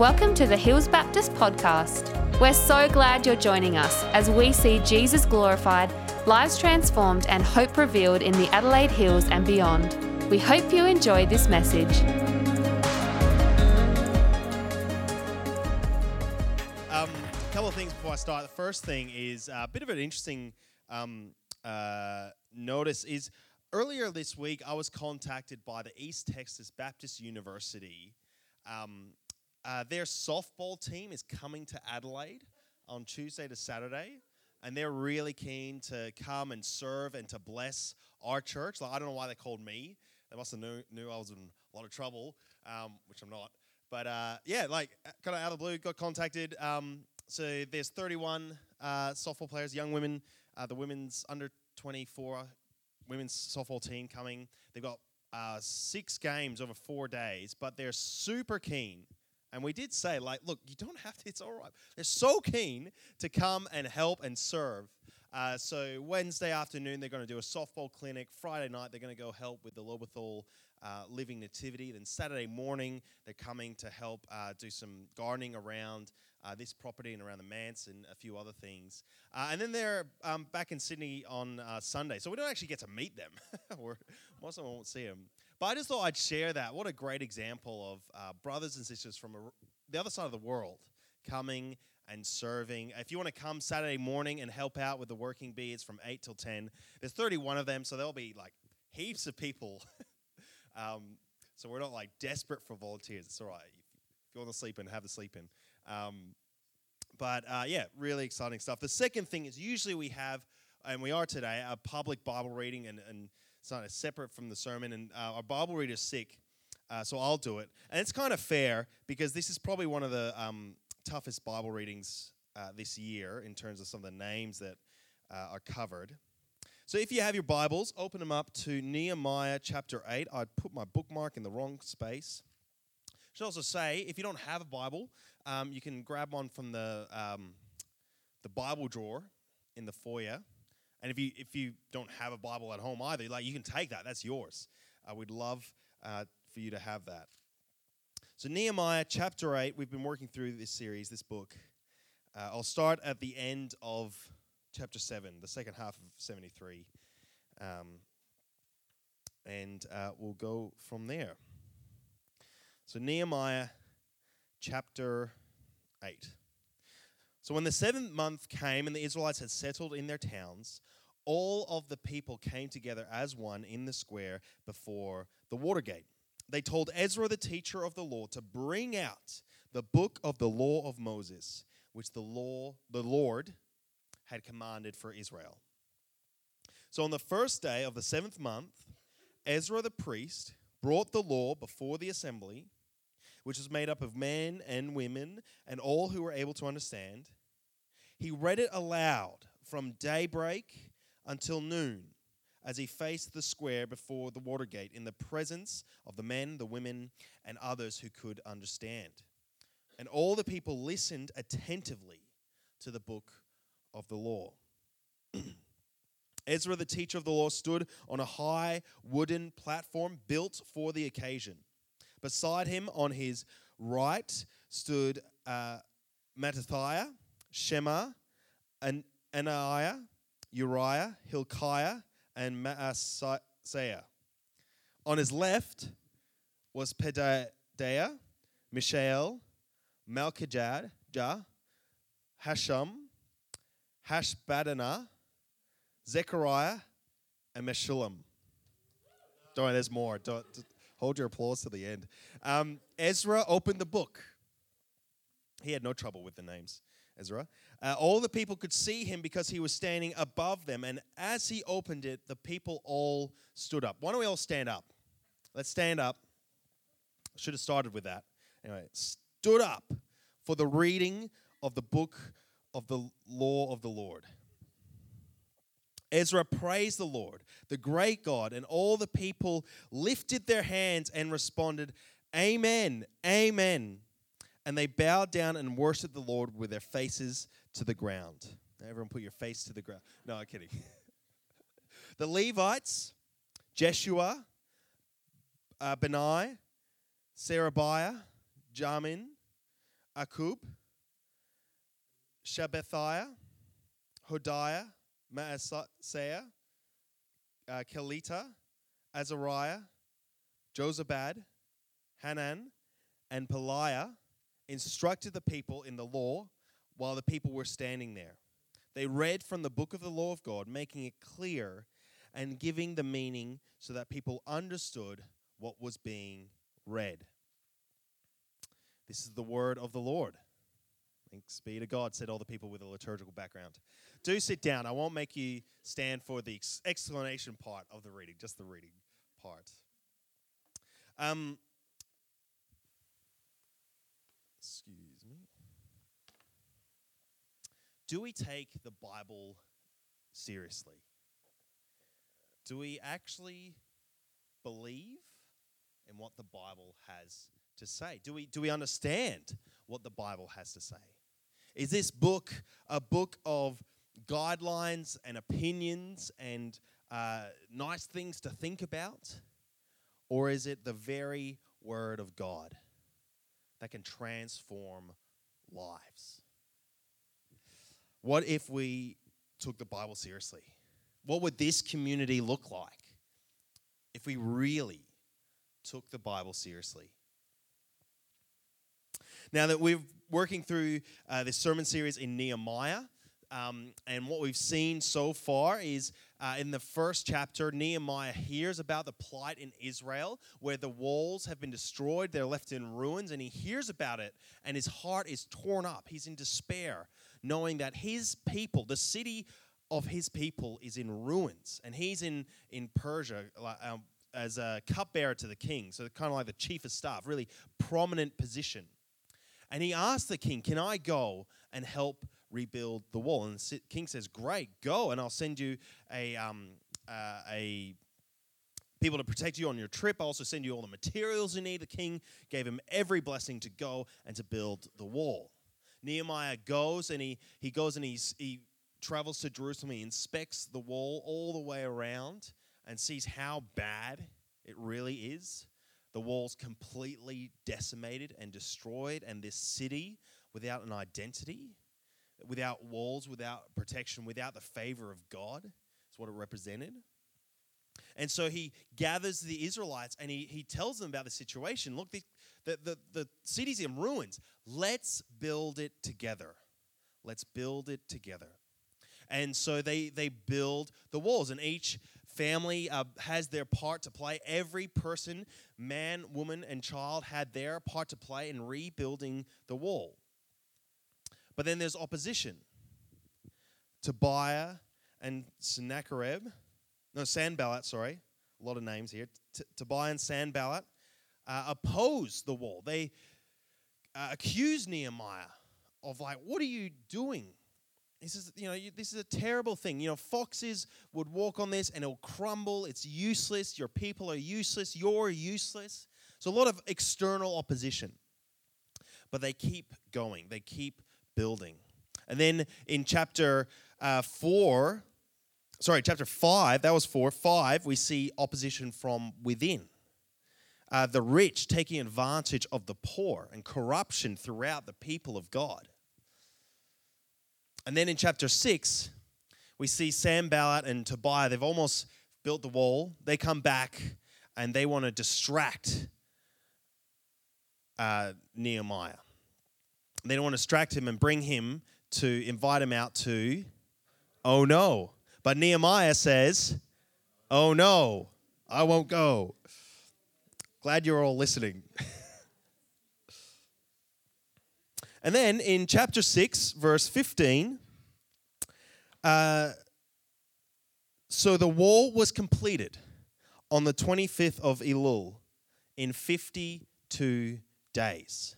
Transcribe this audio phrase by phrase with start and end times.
[0.00, 2.40] Welcome to the Hills Baptist Podcast.
[2.40, 5.92] We're so glad you're joining us as we see Jesus glorified,
[6.26, 9.92] lives transformed, and hope revealed in the Adelaide Hills and beyond.
[10.30, 12.00] We hope you enjoy this message.
[16.90, 18.44] Um, a couple of things before I start.
[18.44, 20.54] The first thing is a bit of an interesting
[20.88, 21.32] um,
[21.62, 23.30] uh, notice is
[23.74, 28.14] earlier this week I was contacted by the East Texas Baptist University.
[28.66, 29.12] Um,
[29.64, 32.44] uh, their softball team is coming to Adelaide
[32.88, 34.22] on Tuesday to Saturday,
[34.62, 38.80] and they're really keen to come and serve and to bless our church.
[38.80, 39.96] Like I don't know why they called me.
[40.30, 42.36] They must have knew, knew I was in a lot of trouble,
[42.66, 43.50] um, which I'm not.
[43.90, 44.90] But uh, yeah, like
[45.24, 46.54] kind of out of the blue, got contacted.
[46.60, 50.22] Um, so there's 31 uh, softball players, young women.
[50.56, 52.44] Uh, the women's under 24
[53.08, 54.48] women's softball team coming.
[54.72, 54.98] They've got
[55.32, 59.04] uh, six games over four days, but they're super keen
[59.52, 61.72] and we did say, like, look, you don't have to, it's all right.
[61.96, 64.88] They're so keen to come and help and serve.
[65.32, 68.28] Uh, so Wednesday afternoon, they're going to do a softball clinic.
[68.40, 70.42] Friday night, they're going to go help with the Lobethal
[70.82, 71.92] uh, Living Nativity.
[71.92, 76.10] Then Saturday morning, they're coming to help uh, do some gardening around
[76.42, 79.04] uh, this property and around the manse and a few other things.
[79.34, 82.18] Uh, and then they're um, back in Sydney on uh, Sunday.
[82.18, 83.30] So we don't actually get to meet them.
[84.42, 85.26] most of them won't see them.
[85.60, 86.74] But I just thought I'd share that.
[86.74, 89.38] What a great example of uh, brothers and sisters from a,
[89.90, 90.78] the other side of the world
[91.28, 91.76] coming
[92.08, 92.92] and serving.
[92.98, 95.82] If you want to come Saturday morning and help out with the working bee, it's
[95.82, 96.70] from 8 till 10.
[97.00, 98.54] There's 31 of them, so there'll be like
[98.92, 99.82] heaps of people.
[100.76, 101.18] um,
[101.56, 103.26] so we're not like desperate for volunteers.
[103.26, 103.60] It's all right.
[103.60, 105.46] If you want to sleep in, have the sleep in.
[105.92, 106.34] Um,
[107.18, 108.80] but uh, yeah, really exciting stuff.
[108.80, 110.40] The second thing is usually we have,
[110.86, 113.28] and we are today, a public Bible reading and, and
[113.62, 114.92] so it's separate from the sermon.
[114.92, 116.38] And uh, our Bible reader's sick,
[116.90, 117.70] uh, so I'll do it.
[117.90, 121.70] And it's kind of fair because this is probably one of the um, toughest Bible
[121.70, 124.76] readings uh, this year in terms of some of the names that
[125.30, 126.16] uh, are covered.
[126.86, 130.26] So if you have your Bibles, open them up to Nehemiah chapter 8.
[130.32, 132.42] I put my bookmark in the wrong space.
[133.08, 135.08] I should also say, if you don't have a Bible,
[135.46, 137.54] um, you can grab one from the, um,
[138.42, 139.22] the Bible drawer
[139.76, 140.40] in the foyer.
[141.02, 143.62] And if you if you don't have a Bible at home either, like you can
[143.62, 144.04] take that.
[144.04, 144.68] That's yours.
[145.08, 145.64] Uh, we'd love
[146.04, 147.26] uh, for you to have that.
[148.36, 149.76] So Nehemiah chapter eight.
[149.76, 151.56] We've been working through this series, this book.
[152.36, 154.14] Uh, I'll start at the end of
[154.72, 156.86] chapter seven, the second half of seventy three,
[157.60, 158.00] um,
[159.46, 161.32] and uh, we'll go from there.
[162.86, 163.68] So Nehemiah
[164.60, 165.32] chapter
[166.04, 166.28] eight.
[167.50, 170.80] So when the seventh month came and the Israelites had settled in their towns,
[171.24, 176.06] all of the people came together as one in the square before the water gate.
[176.48, 180.48] They told Ezra, the teacher of the law, to bring out the book of the
[180.48, 183.54] law of Moses, which the law, the Lord
[184.26, 185.58] had commanded for Israel.
[186.88, 188.74] So on the first day of the seventh month,
[189.44, 192.68] Ezra the priest brought the law before the assembly
[193.44, 197.30] which was made up of men and women and all who were able to understand.
[198.20, 200.90] He read it aloud from daybreak
[201.26, 202.02] until noon
[202.62, 206.66] as he faced the square before the Watergate in the presence of the men, the
[206.66, 207.10] women,
[207.46, 209.12] and others who could understand.
[209.98, 212.20] And all the people listened attentively
[212.82, 213.32] to the book
[213.94, 214.52] of the law.
[216.46, 221.06] Ezra, the teacher of the law, stood on a high wooden platform built for the
[221.06, 221.56] occasion.
[222.20, 223.46] Beside him on his
[223.78, 225.78] right stood uh,
[226.38, 227.08] Mattithiah,
[227.50, 228.08] Shema,
[228.82, 230.00] An- Anaiah,
[230.52, 231.96] Uriah, Hilkiah,
[232.36, 234.02] and Maaseiah.
[235.06, 235.88] On his left
[236.72, 238.18] was Pedaiah,
[238.72, 239.40] Mishael,
[240.08, 240.90] Malchijah,
[242.44, 242.90] Hashum,
[244.08, 245.08] Hashbaddanah,
[246.08, 246.78] Zechariah,
[247.54, 248.18] and Meshullam.
[249.54, 250.18] Don't worry, there's more.
[250.18, 250.46] Don't,
[251.00, 252.06] Hold your applause to the end.
[252.42, 254.22] Um, Ezra opened the book.
[255.62, 256.82] He had no trouble with the names,
[257.20, 257.46] Ezra.
[257.82, 260.84] Uh, all the people could see him because he was standing above them.
[260.84, 263.96] And as he opened it, the people all stood up.
[264.00, 264.84] Why don't we all stand up?
[265.54, 266.18] Let's stand up.
[267.36, 268.24] Should have started with that.
[268.64, 269.84] Anyway, stood up
[270.44, 271.30] for the reading
[271.62, 272.16] of the book
[272.74, 274.24] of the law of the Lord.
[276.12, 281.30] Ezra praised the Lord, the great God, and all the people lifted their hands and
[281.30, 281.92] responded,
[282.34, 283.98] Amen, Amen.
[284.66, 288.46] And they bowed down and worshiped the Lord with their faces to the ground.
[288.88, 290.02] Everyone put your face to the ground.
[290.26, 290.68] No, I'm kidding.
[292.18, 293.12] the Levites,
[293.74, 294.44] Jeshua,
[295.80, 296.56] uh, Benai,
[297.36, 298.14] Sherebiah,
[298.74, 299.26] Jamin,
[300.16, 300.56] Akkub,
[302.44, 303.28] Shabbathiah,
[304.30, 304.86] Hodiah,
[305.34, 306.44] Maaseiah,
[307.68, 308.46] uh, Kelita,
[309.14, 309.80] Azariah,
[310.76, 311.36] Jozabad,
[312.22, 312.70] Hanan,
[313.30, 314.10] and Peliah
[314.70, 316.48] instructed the people in the law
[316.96, 318.36] while the people were standing there.
[318.94, 321.86] They read from the book of the law of God, making it clear
[322.32, 325.22] and giving the meaning so that people understood
[325.58, 326.48] what was being
[326.86, 327.24] read.
[329.08, 330.36] This is the word of the Lord.
[331.30, 333.78] Thanks be to God, said all the people with a liturgical background.
[334.22, 334.86] Do sit down.
[334.86, 338.90] I won't make you stand for the explanation part of the reading, just the reading
[339.42, 339.70] part.
[341.18, 341.58] Um,
[344.60, 345.36] excuse me.
[348.06, 349.56] Do we take the Bible
[350.32, 351.00] seriously?
[352.66, 353.74] Do we actually
[354.62, 355.18] believe
[356.10, 357.48] in what the Bible has
[357.78, 358.20] to say?
[358.22, 360.96] Do we, do we understand what the Bible has to say?
[361.74, 362.52] Is this book
[362.86, 363.82] a book of
[364.26, 366.78] guidelines and opinions and
[367.10, 369.40] uh, nice things to think about?
[370.28, 372.76] Or is it the very Word of God
[373.80, 375.12] that can transform
[375.72, 376.40] lives?
[378.22, 379.16] What if we
[379.58, 380.62] took the Bible seriously?
[381.24, 382.92] What would this community look like
[384.14, 385.00] if we really
[385.84, 387.10] took the Bible seriously?
[389.52, 390.00] Now that we're
[390.30, 393.00] working through uh, this sermon series in Nehemiah,
[393.50, 398.78] um, and what we've seen so far is uh, in the first chapter, Nehemiah hears
[398.78, 403.30] about the plight in Israel, where the walls have been destroyed, they're left in ruins,
[403.30, 404.34] and he hears about it,
[404.64, 406.06] and his heart is torn up.
[406.08, 407.08] He's in despair,
[407.42, 409.46] knowing that his people, the city
[409.90, 413.44] of his people, is in ruins, and he's in, in Persia.
[413.82, 414.02] Um,
[414.32, 417.48] as a cupbearer to the king, so kind of like the chief of staff, really
[417.80, 418.86] prominent position.
[419.72, 423.44] And he asks the king, Can I go and help rebuild the wall?
[423.44, 425.76] And the king says, Great, go, and I'll send you
[426.12, 426.70] a, um,
[427.08, 427.94] uh, a
[429.00, 430.16] people to protect you on your trip.
[430.20, 431.80] I'll also send you all the materials you need.
[431.80, 432.20] The king
[432.50, 435.50] gave him every blessing to go and to build the wall.
[436.02, 438.60] Nehemiah goes and he, he goes and he's, he
[439.00, 439.92] travels to Jerusalem.
[439.92, 442.52] He inspects the wall all the way around
[442.86, 444.26] and sees how bad
[444.64, 445.66] it really is
[446.12, 450.18] the walls completely decimated and destroyed, and this city
[450.52, 451.76] without an identity,
[452.46, 456.92] without walls, without protection, without the favor of God, is what it represented.
[458.16, 461.96] And so he gathers the Israelites and he, he tells them about the situation.
[461.96, 462.22] Look, the,
[462.64, 464.40] the, the, the city's in ruins.
[464.66, 466.54] Let's build it together.
[467.24, 468.48] Let's build it together.
[469.30, 474.10] And so they, they build the walls, and each family uh, has their part to
[474.10, 474.40] play.
[474.44, 475.46] Every person,
[475.78, 480.16] man, woman, and child, had their part to play in rebuilding the wall.
[481.60, 482.56] But then there's opposition.
[484.02, 484.76] Tobiah
[485.20, 486.46] and Sennacherib,
[487.14, 488.18] no, Sanballat, sorry,
[488.62, 489.28] a lot of names here.
[489.76, 490.86] Tobiah and Sanballat
[491.46, 492.82] uh, oppose the wall.
[492.86, 493.10] They
[494.14, 495.50] uh, accuse Nehemiah
[496.02, 497.48] of like, what are you doing?
[498.22, 500.00] This is, you know, this is a terrible thing.
[500.00, 502.86] You know, foxes would walk on this and it'll crumble.
[502.86, 503.78] It's useless.
[503.78, 504.96] Your people are useless.
[504.96, 506.08] You're useless.
[506.38, 508.12] So a lot of external opposition.
[509.30, 511.02] But they keep going, they keep
[511.40, 511.76] building.
[512.28, 513.66] And then in chapter
[513.98, 515.02] uh, 4,
[515.80, 519.88] sorry, chapter 5, that was 4, 5, we see opposition from within.
[520.92, 525.88] Uh, the rich taking advantage of the poor and corruption throughout the people of God.
[527.86, 529.08] And then in chapter 6,
[529.78, 532.06] we see Sanballat and Tobiah, they've almost
[532.44, 533.14] built the wall.
[533.24, 533.98] They come back
[534.58, 536.06] and they want to distract
[537.98, 539.14] uh, Nehemiah.
[540.24, 543.64] They don't want to distract him and bring him to invite him out to,
[544.44, 545.12] oh no.
[545.42, 546.78] But Nehemiah says,
[547.50, 548.28] oh no,
[548.68, 549.54] I won't go.
[550.82, 551.82] Glad you're all listening.
[555.22, 557.78] And then in chapter 6, verse 15,
[559.22, 559.72] uh,
[561.28, 562.96] so the wall was completed
[563.70, 565.36] on the 25th of Elul
[565.96, 567.58] in 52
[567.92, 568.56] days.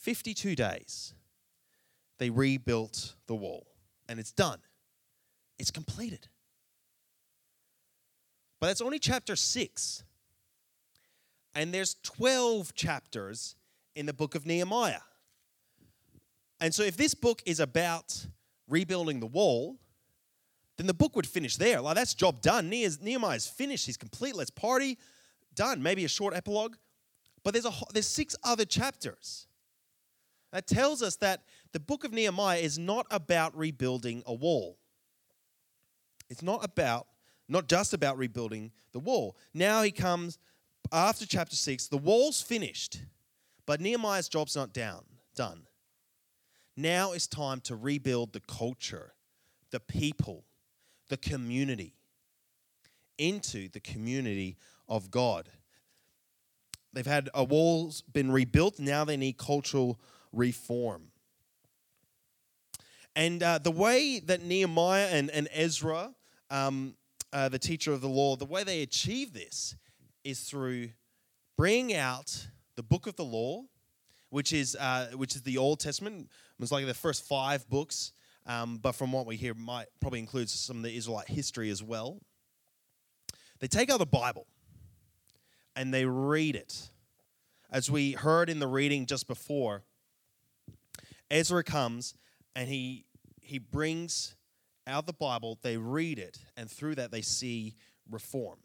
[0.00, 1.14] 52 days.
[2.18, 3.66] They rebuilt the wall
[4.08, 4.58] and it's done.
[5.58, 6.26] It's completed.
[8.60, 10.04] But that's only chapter 6.
[11.54, 13.56] And there's 12 chapters
[13.94, 15.00] in the book of Nehemiah.
[16.60, 18.26] And so, if this book is about
[18.68, 19.78] rebuilding the wall,
[20.76, 21.80] then the book would finish there.
[21.80, 22.68] Like, that's job done.
[22.68, 23.86] Nehemiah's finished.
[23.86, 24.36] He's complete.
[24.36, 24.98] Let's party.
[25.54, 25.82] Done.
[25.82, 26.76] Maybe a short epilogue.
[27.42, 29.46] But there's, a, there's six other chapters.
[30.52, 31.42] That tells us that
[31.72, 34.78] the book of Nehemiah is not about rebuilding a wall.
[36.28, 37.06] It's not about,
[37.48, 39.36] not just about rebuilding the wall.
[39.54, 40.38] Now he comes
[40.92, 43.00] after chapter 6, the wall's finished,
[43.66, 45.04] but Nehemiah's job's not down,
[45.34, 45.62] done.
[46.76, 49.14] Now it's time to rebuild the culture,
[49.70, 50.44] the people,
[51.08, 51.94] the community
[53.18, 54.56] into the community
[54.88, 55.48] of God.
[56.92, 60.00] They've had a walls been rebuilt, now they need cultural
[60.32, 61.10] reform.
[63.16, 66.14] And uh, the way that Nehemiah and, and Ezra,
[66.50, 66.94] um,
[67.32, 69.76] uh, the teacher of the law, the way they achieve this
[70.24, 70.90] is through
[71.56, 73.64] bringing out the book of the law,
[74.30, 76.22] which is, uh, which is the Old Testament.
[76.22, 78.12] It was like the first five books,
[78.46, 81.82] um, but from what we hear, might probably includes some of the Israelite history as
[81.82, 82.20] well.
[83.58, 84.46] They take out the Bible
[85.76, 86.90] and they read it.
[87.70, 89.84] As we heard in the reading just before,
[91.30, 92.14] Ezra comes
[92.54, 93.04] and he
[93.40, 94.36] he brings
[94.86, 97.74] out the Bible, they read it, and through that they see
[98.10, 98.58] reform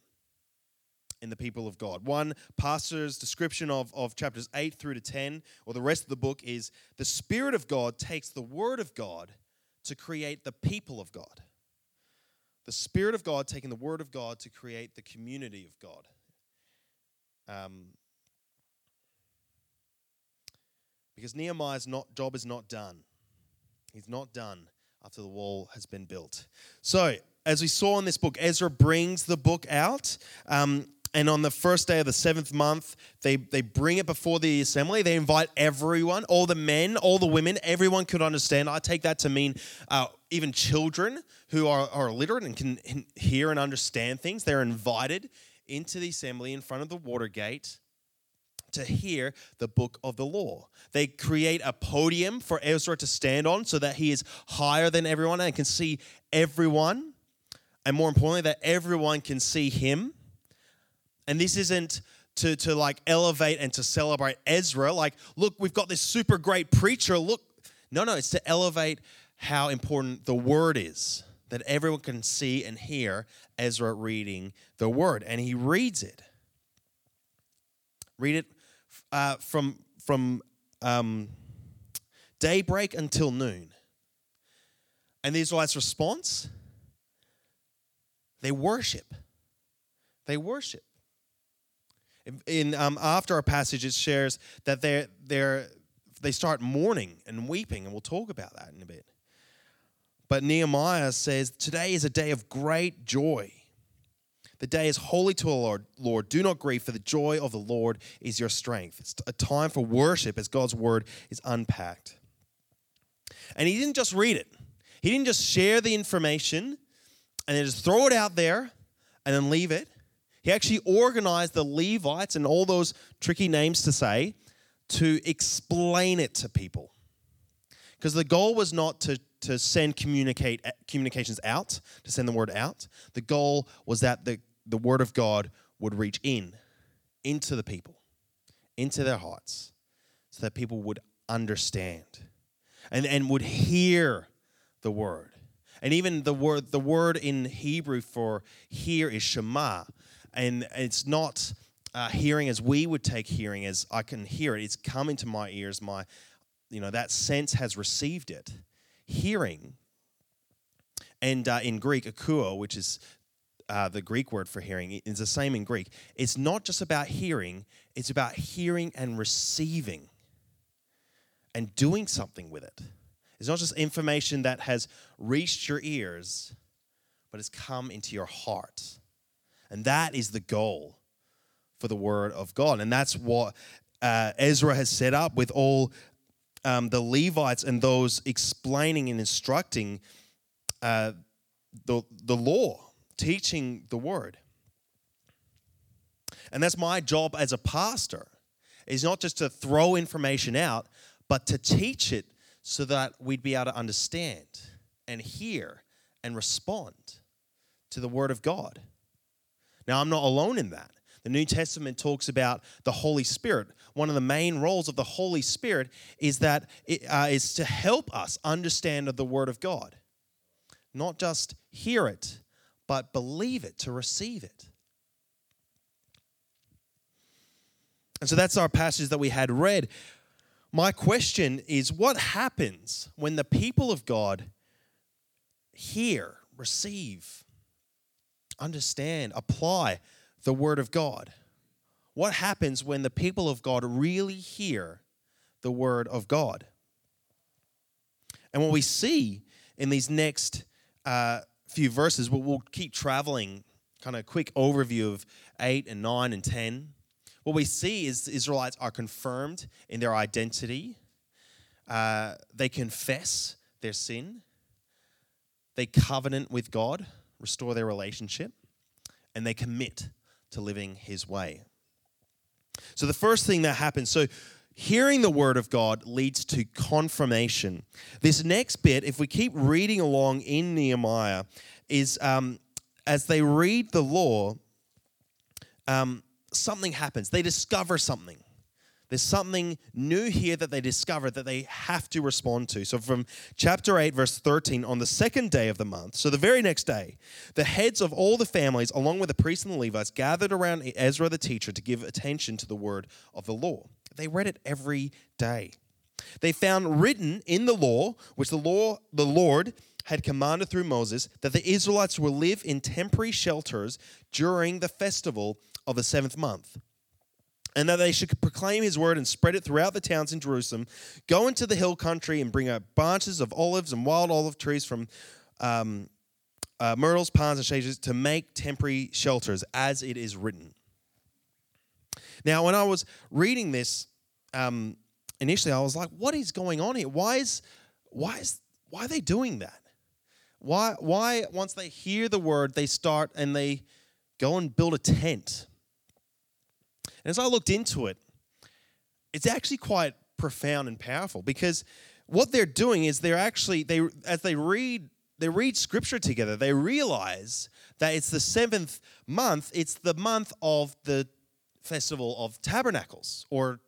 [1.21, 2.05] in the people of God.
[2.05, 6.15] One pastor's description of, of chapters 8 through to 10, or the rest of the
[6.15, 9.31] book, is the Spirit of God takes the Word of God
[9.85, 11.41] to create the people of God.
[12.65, 16.07] The Spirit of God taking the Word of God to create the community of God.
[17.47, 17.85] Um,
[21.15, 22.97] because Nehemiah's not, job is not done.
[23.93, 24.67] He's not done
[25.03, 26.45] after the wall has been built.
[26.81, 30.17] So, as we saw in this book, Ezra brings the book out.
[30.47, 34.39] Um, and on the first day of the seventh month, they, they bring it before
[34.39, 35.01] the assembly.
[35.01, 38.69] They invite everyone, all the men, all the women, everyone could understand.
[38.69, 39.55] I take that to mean
[39.87, 44.43] uh, even children who are, are literate and can hear and understand things.
[44.43, 45.29] They're invited
[45.67, 47.77] into the assembly in front of the water gate
[48.75, 50.69] to hear the book of the law.
[50.91, 55.05] They create a podium for Ezra to stand on so that he is higher than
[55.05, 55.99] everyone and can see
[56.31, 57.13] everyone.
[57.85, 60.13] And more importantly, that everyone can see him.
[61.27, 62.01] And this isn't
[62.37, 64.91] to, to like elevate and to celebrate Ezra.
[64.93, 67.17] Like, look, we've got this super great preacher.
[67.17, 67.41] Look,
[67.91, 68.99] no, no, it's to elevate
[69.37, 73.25] how important the word is, that everyone can see and hear
[73.57, 75.23] Ezra reading the word.
[75.23, 76.21] And he reads it.
[78.17, 78.45] Read it
[79.15, 80.41] uh, from, from
[80.81, 81.29] um,
[82.39, 83.69] daybreak until noon.
[85.23, 86.49] And the Israelites' response?
[88.41, 89.13] They worship.
[90.25, 90.83] They worship.
[92.45, 95.67] In um, after our passage, it shares that they're, they're,
[96.21, 99.05] they start mourning and weeping, and we'll talk about that in a bit.
[100.27, 103.49] But Nehemiah says, Today is a day of great joy.
[104.59, 105.85] The day is holy to the Lord.
[105.99, 108.99] Lord, do not grieve, for the joy of the Lord is your strength.
[108.99, 112.17] It's a time for worship as God's word is unpacked.
[113.55, 114.47] And he didn't just read it,
[115.01, 116.77] he didn't just share the information
[117.47, 118.71] and then just throw it out there
[119.25, 119.87] and then leave it.
[120.41, 124.35] He actually organized the Levites and all those tricky names to say
[124.89, 126.91] to explain it to people.
[127.97, 132.51] Because the goal was not to to send communicate communications out, to send the word
[132.51, 132.87] out.
[133.13, 136.53] The goal was that the, the word of God would reach in,
[137.23, 137.99] into the people,
[138.77, 139.71] into their hearts,
[140.31, 142.05] so that people would understand
[142.91, 144.27] and, and would hear
[144.81, 145.31] the word.
[145.81, 149.83] And even the word, the word in Hebrew for hear is shema.
[150.33, 151.53] And it's not
[151.93, 154.63] uh, hearing as we would take hearing as I can hear it.
[154.63, 155.81] It's come into my ears.
[155.81, 156.05] My,
[156.69, 158.51] you know, that sense has received it
[159.05, 159.73] hearing.
[161.21, 162.99] And uh, in Greek, akouo, which is
[163.69, 165.87] uh, the Greek word for hearing, is the same in Greek.
[166.15, 170.09] It's not just about hearing, it's about hearing and receiving
[171.53, 172.81] and doing something with it.
[173.39, 176.53] It's not just information that has reached your ears,
[177.31, 178.99] but has come into your heart.
[179.69, 180.97] And that is the goal
[181.79, 182.79] for the Word of God.
[182.79, 183.55] And that's what
[184.01, 185.91] uh, Ezra has set up with all
[186.63, 189.99] um, the Levites and those explaining and instructing
[190.81, 191.13] uh,
[191.85, 192.84] the, the law,
[193.17, 194.37] teaching the word.
[196.51, 198.27] And that's my job as a pastor,
[198.87, 200.87] is not just to throw information out,
[201.27, 202.25] but to teach it
[202.61, 204.45] so that we'd be able to understand
[205.07, 205.83] and hear
[206.23, 206.93] and respond
[207.91, 208.81] to the word of God.
[209.87, 210.91] Now, I'm not alone in that.
[211.23, 213.67] The New Testament talks about the Holy Spirit.
[213.93, 217.63] One of the main roles of the Holy Spirit is that it uh, is to
[217.63, 219.95] help us understand the Word of God,
[220.93, 222.39] not just hear it,
[222.87, 224.65] but believe it, to receive it.
[228.21, 229.89] And so that's our passage that we had read.
[230.71, 234.45] my question is what happens when the people of God
[235.73, 237.43] hear, receive,
[238.59, 239.99] understand, apply
[240.43, 241.33] the Word of God?
[242.13, 245.01] What happens when the people of God really hear
[245.61, 246.65] the Word of God?
[248.53, 249.43] And what we see
[249.77, 250.63] in these next
[251.05, 251.41] uh,
[251.75, 253.63] few verses, we'll, we'll keep traveling,
[254.01, 255.25] kind of quick overview of
[255.59, 256.89] 8 and 9 and 10.
[257.43, 260.97] What we see is the Israelites are confirmed in their identity.
[261.87, 264.41] Uh, they confess their sin.
[265.75, 267.05] They covenant with God,
[267.39, 268.53] restore their relationship,
[269.35, 270.09] and they commit
[270.51, 271.65] to living His way.
[272.95, 274.27] So, the first thing that happens, so
[274.75, 277.83] hearing the word of God leads to confirmation.
[278.21, 281.45] This next bit, if we keep reading along in Nehemiah,
[281.89, 282.59] is um,
[283.07, 284.55] as they read the law,
[285.87, 287.29] um, something happens.
[287.29, 288.37] They discover something.
[289.07, 292.83] There's something new here that they discover that they have to respond to.
[292.85, 296.37] So, from chapter 8, verse 13, on the second day of the month, so the
[296.37, 297.17] very next day,
[297.53, 300.91] the heads of all the families, along with the priests and the Levites, gathered around
[300.95, 303.87] Ezra the teacher to give attention to the word of the law.
[304.15, 305.71] They read it every day.
[306.41, 309.73] They found written in the law, which the law, the Lord
[310.05, 313.97] had commanded through Moses, that the Israelites will live in temporary shelters
[314.31, 315.57] during the festival
[315.87, 316.77] of the seventh month
[317.75, 320.87] and that they should proclaim his word and spread it throughout the towns in Jerusalem,
[321.27, 324.85] go into the hill country and bring up branches of olives and wild olive trees
[324.85, 325.07] from
[325.59, 326.09] um,
[326.79, 330.73] uh, myrtles, palms, and shades to make temporary shelters, as it is written.
[332.45, 334.07] Now, when I was reading this
[334.53, 334.95] um,
[335.41, 337.09] initially, I was like, "What is going on here?
[337.09, 337.61] Why is
[338.05, 339.81] why is why are they doing that?
[340.59, 343.83] Why why once they hear the word, they start and they
[344.39, 345.67] go and build a tent?"
[347.23, 348.17] And as I looked into it,
[349.33, 351.83] it's actually quite profound and powerful because
[352.27, 356.73] what they're doing is they're actually they as they read they read scripture together, they
[356.73, 361.27] realize that it's the seventh month, it's the month of the
[361.85, 363.79] festival of tabernacles or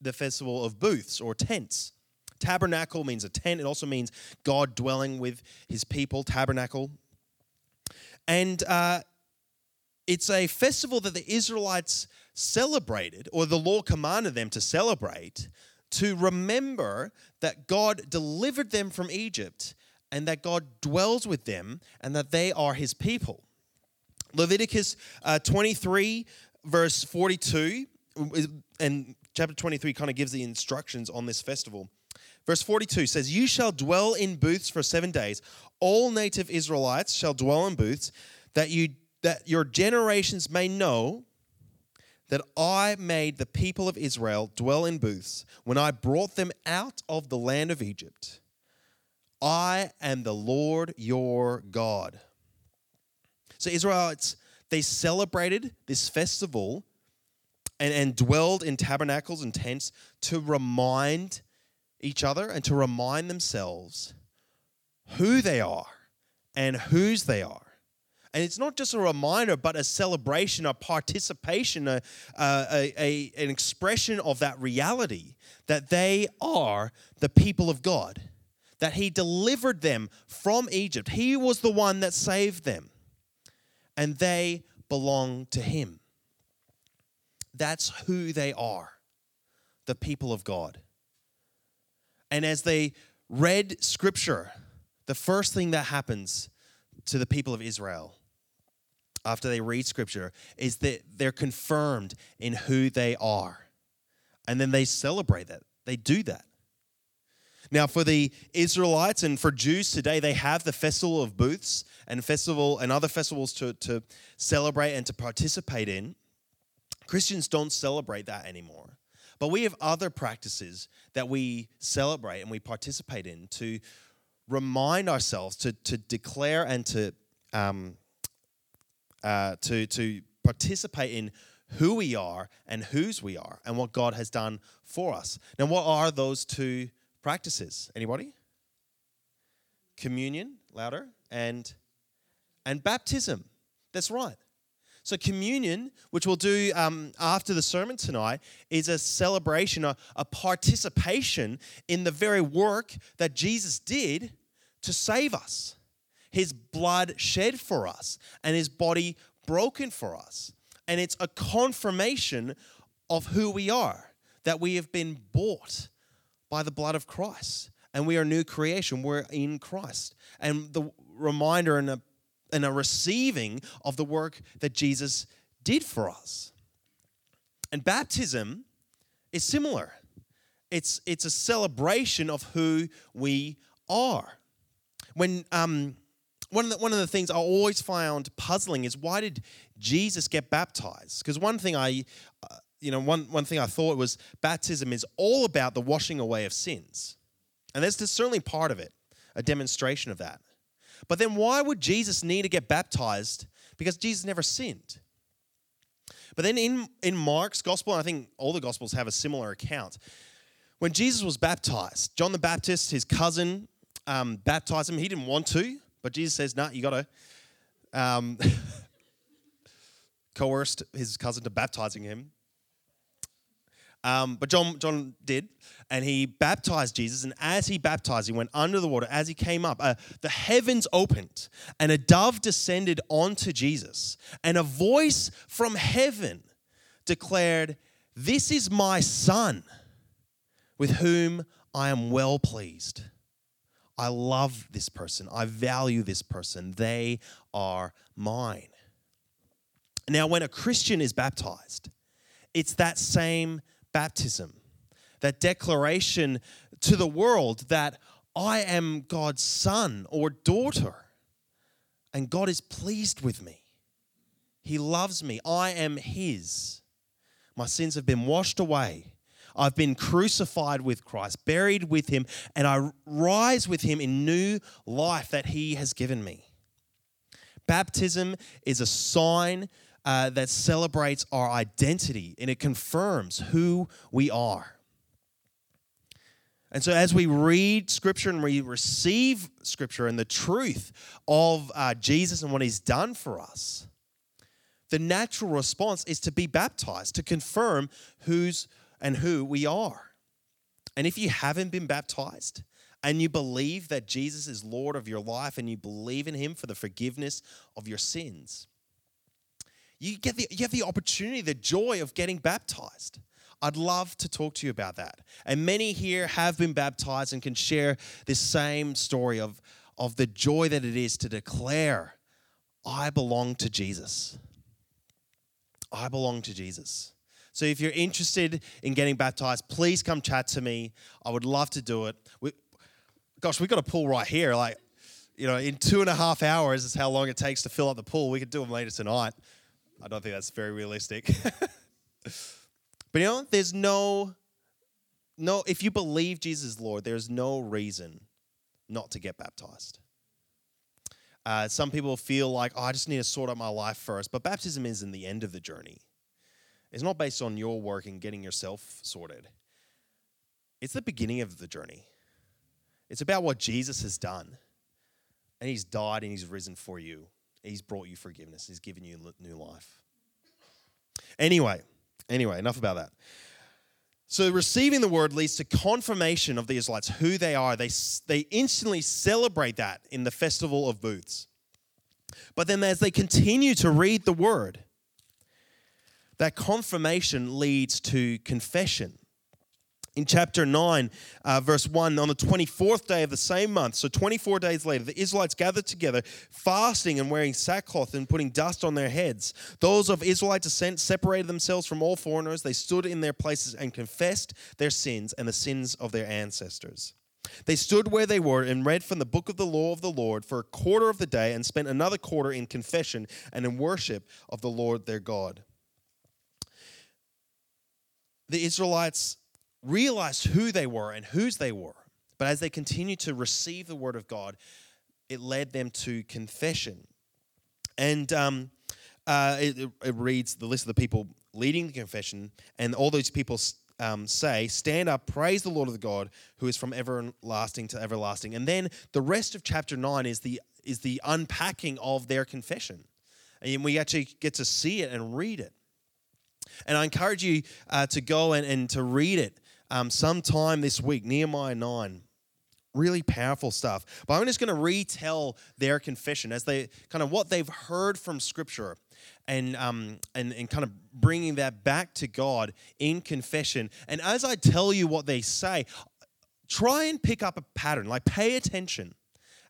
[0.00, 1.92] the festival of booths or tents.
[2.38, 4.12] Tabernacle means a tent, it also means
[4.44, 6.90] God dwelling with his people, tabernacle.
[8.28, 9.00] And uh,
[10.06, 15.48] it's a festival that the Israelites celebrated, or the law commanded them to celebrate,
[15.90, 19.74] to remember that God delivered them from Egypt
[20.12, 23.42] and that God dwells with them and that they are his people.
[24.34, 26.26] Leviticus uh, 23,
[26.68, 27.86] verse 42,
[28.80, 31.88] and chapter 23 kind of gives the instructions on this festival.
[32.46, 35.42] Verse 42 says, You shall dwell in booths for seven days.
[35.80, 38.12] All native Israelites shall dwell in booths,
[38.54, 38.90] that you
[39.22, 41.24] that your generations may know
[42.28, 47.02] that I made the people of Israel dwell in booths when I brought them out
[47.08, 48.40] of the land of Egypt.
[49.40, 52.20] I am the Lord your God.
[53.58, 54.36] So, Israelites,
[54.70, 56.84] they celebrated this festival
[57.80, 61.42] and, and dwelled in tabernacles and tents to remind
[62.00, 64.14] each other and to remind themselves
[65.16, 65.86] who they are
[66.54, 67.62] and whose they are.
[68.34, 72.02] And it's not just a reminder, but a celebration, a participation, a,
[72.38, 75.34] a, a, an expression of that reality
[75.66, 78.20] that they are the people of God,
[78.80, 81.08] that He delivered them from Egypt.
[81.08, 82.90] He was the one that saved them,
[83.98, 86.00] and they belong to Him.
[87.52, 88.92] That's who they are,
[89.86, 90.78] the people of God.
[92.30, 92.92] And as they
[93.28, 94.52] read Scripture,
[95.06, 96.48] the first thing that happens
[97.06, 98.14] to the people of Israel
[99.24, 103.66] after they read scripture is that they're confirmed in who they are.
[104.46, 105.62] And then they celebrate that.
[105.84, 106.44] They do that.
[107.70, 112.24] Now, for the Israelites and for Jews today, they have the Festival of Booths and
[112.24, 114.02] festival and other festivals to, to
[114.36, 116.14] celebrate and to participate in.
[117.06, 118.96] Christians don't celebrate that anymore.
[119.38, 123.78] But we have other practices that we celebrate and we participate in to
[124.48, 127.14] remind ourselves, to, to declare and to
[127.52, 127.96] um,
[129.22, 131.30] uh, to, to participate in
[131.72, 135.38] who we are and whose we are and what God has done for us.
[135.58, 136.88] Now, what are those two
[137.28, 137.90] practices?
[137.94, 138.32] Anybody?
[139.98, 141.74] Communion, louder, and
[142.64, 143.44] and baptism.
[143.92, 144.38] That's right.
[145.02, 150.24] So, communion, which we'll do um, after the sermon tonight, is a celebration, a, a
[150.24, 154.32] participation in the very work that Jesus did
[154.80, 155.76] to save us
[156.30, 160.50] his blood shed for us and his body broken for us.
[160.86, 162.56] And it's a confirmation
[163.10, 164.14] of who we are,
[164.44, 165.90] that we have been bought
[166.50, 167.70] by the blood of Christ.
[167.94, 169.02] And we are a new creation.
[169.02, 170.14] We're in Christ.
[170.40, 172.00] And the reminder and a,
[172.52, 175.26] and a receiving of the work that Jesus
[175.64, 176.52] did for us.
[177.72, 178.64] And baptism
[179.32, 179.92] is similar.
[180.70, 183.56] It's, it's a celebration of who we
[183.88, 184.38] are.
[185.14, 185.96] When um,
[186.50, 189.42] one of the, one of the things I always found puzzling is why did
[189.78, 191.22] Jesus get baptized?
[191.22, 192.04] Because one thing I,
[192.42, 196.20] uh, you know, one, one thing I thought was baptism is all about the washing
[196.20, 197.16] away of sins.
[197.74, 198.92] And that's certainly part of it,
[199.34, 200.40] a demonstration of that.
[201.06, 203.46] But then why would Jesus need to get baptized?
[203.76, 204.98] Because Jesus never sinned.
[206.34, 209.50] But then in, in Mark's gospel, and I think all the gospels have a similar
[209.50, 209.98] account,
[210.78, 213.68] when Jesus was baptized, John the Baptist, his cousin,
[214.06, 214.98] um, baptized him.
[214.98, 217.06] He didn't want to, but Jesus says, "No, nah, you got to."
[217.92, 218.38] Um,
[220.34, 222.30] coerced his cousin to baptizing him.
[224.04, 225.48] Um, but John, John did,
[225.90, 227.24] and he baptized Jesus.
[227.24, 229.08] And as he baptized, he went under the water.
[229.10, 231.48] As he came up, uh, the heavens opened,
[231.80, 234.16] and a dove descended onto Jesus.
[234.44, 236.44] And a voice from heaven
[237.04, 237.76] declared,
[238.14, 239.64] This is my son,
[240.78, 243.02] with whom I am well pleased.
[243.98, 245.28] I love this person.
[245.32, 246.72] I value this person.
[246.76, 247.18] They
[247.52, 248.68] are mine.
[250.08, 251.90] Now, when a Christian is baptized,
[252.54, 253.60] it's that same
[253.98, 254.52] baptism,
[255.22, 256.40] that declaration
[256.78, 257.98] to the world that
[258.36, 260.94] I am God's son or daughter,
[262.14, 263.64] and God is pleased with me.
[264.62, 265.40] He loves me.
[265.44, 266.80] I am His.
[267.56, 269.14] My sins have been washed away.
[269.56, 274.60] I've been crucified with Christ, buried with Him, and I rise with Him in new
[274.86, 276.44] life that He has given me.
[277.66, 279.68] Baptism is a sign
[280.08, 284.74] uh, that celebrates our identity and it confirms who we are.
[286.72, 290.92] And so, as we read Scripture and we receive Scripture and the truth
[291.28, 293.86] of uh, Jesus and what He's done for us,
[294.88, 297.90] the natural response is to be baptized, to confirm
[298.20, 298.66] who's
[299.02, 300.12] and who we are.
[300.96, 302.62] And if you haven't been baptized
[303.02, 306.54] and you believe that Jesus is Lord of your life and you believe in Him
[306.54, 307.42] for the forgiveness
[307.76, 308.68] of your sins,
[309.98, 313.18] you get the you have the opportunity, the joy of getting baptized.
[313.60, 315.20] I'd love to talk to you about that.
[315.44, 319.60] And many here have been baptized and can share this same story of,
[319.98, 322.14] of the joy that it is to declare,
[322.86, 324.38] I belong to Jesus.
[325.90, 327.14] I belong to Jesus.
[327.52, 330.92] So if you're interested in getting baptized, please come chat to me.
[331.24, 332.14] I would love to do it.
[332.40, 332.52] We,
[333.40, 334.54] gosh, we've got a pool right here.
[334.54, 334.76] Like,
[335.36, 337.88] you know, in two and a half hours is how long it takes to fill
[337.88, 338.30] up the pool.
[338.30, 339.34] We could do them later tonight.
[340.02, 341.26] I don't think that's very realistic.
[342.22, 342.32] but
[343.14, 344.34] you know, there's no
[345.36, 348.20] no if you believe Jesus Lord, there's no reason
[348.88, 349.98] not to get baptized.
[351.44, 354.30] Uh, some people feel like, oh, I just need to sort out my life first.
[354.30, 356.02] But baptism isn't the end of the journey.
[356.92, 359.48] It's not based on your work and getting yourself sorted.
[360.80, 362.04] It's the beginning of the journey.
[363.08, 364.58] It's about what Jesus has done.
[365.60, 367.26] And he's died and he's risen for you.
[367.62, 368.66] He's brought you forgiveness.
[368.66, 369.88] He's given you new life.
[371.38, 371.82] Anyway,
[372.28, 373.10] anyway, enough about that.
[374.26, 377.76] So receiving the word leads to confirmation of the Israelites who they are.
[377.76, 377.90] They,
[378.26, 381.48] they instantly celebrate that in the festival of booths.
[382.54, 384.80] But then as they continue to read the word,
[386.36, 389.17] that confirmation leads to confession
[390.18, 391.12] in chapter 9,
[391.44, 395.04] uh, verse 1, on the 24th day of the same month, so 24 days later,
[395.04, 399.54] the Israelites gathered together, fasting and wearing sackcloth and putting dust on their heads.
[399.78, 402.62] Those of Israelite descent separated themselves from all foreigners.
[402.62, 407.14] They stood in their places and confessed their sins and the sins of their ancestors.
[407.66, 410.10] They stood where they were and read from the book of the law of the
[410.10, 413.78] Lord for a quarter of the day and spent another quarter in confession and in
[413.78, 415.62] worship of the Lord their God.
[418.48, 419.36] The Israelites
[419.82, 421.94] realized who they were and whose they were.
[422.38, 424.56] But as they continued to receive the word of God,
[425.28, 427.06] it led them to confession.
[427.96, 428.70] And um,
[429.26, 433.28] uh, it, it, reads the list of the people leading the confession, and all those
[433.28, 433.58] people
[433.98, 438.00] um, say, Stand up, praise the Lord of the God who is from everlasting to
[438.00, 438.54] everlasting.
[438.54, 443.04] And then the rest of chapter 9 is the, is the unpacking of their confession.
[443.60, 445.72] And we actually get to see it and read it.
[446.86, 449.58] And I encourage you uh, to go and, and to read it
[449.90, 452.22] um, sometime this week, Nehemiah 9.
[452.94, 454.24] Really powerful stuff.
[454.26, 458.18] But I'm just going to retell their confession as they kind of what they've heard
[458.18, 458.96] from Scripture
[459.46, 463.90] and, um, and, and kind of bringing that back to God in confession.
[464.08, 465.86] And as I tell you what they say,
[466.68, 469.14] try and pick up a pattern, like pay attention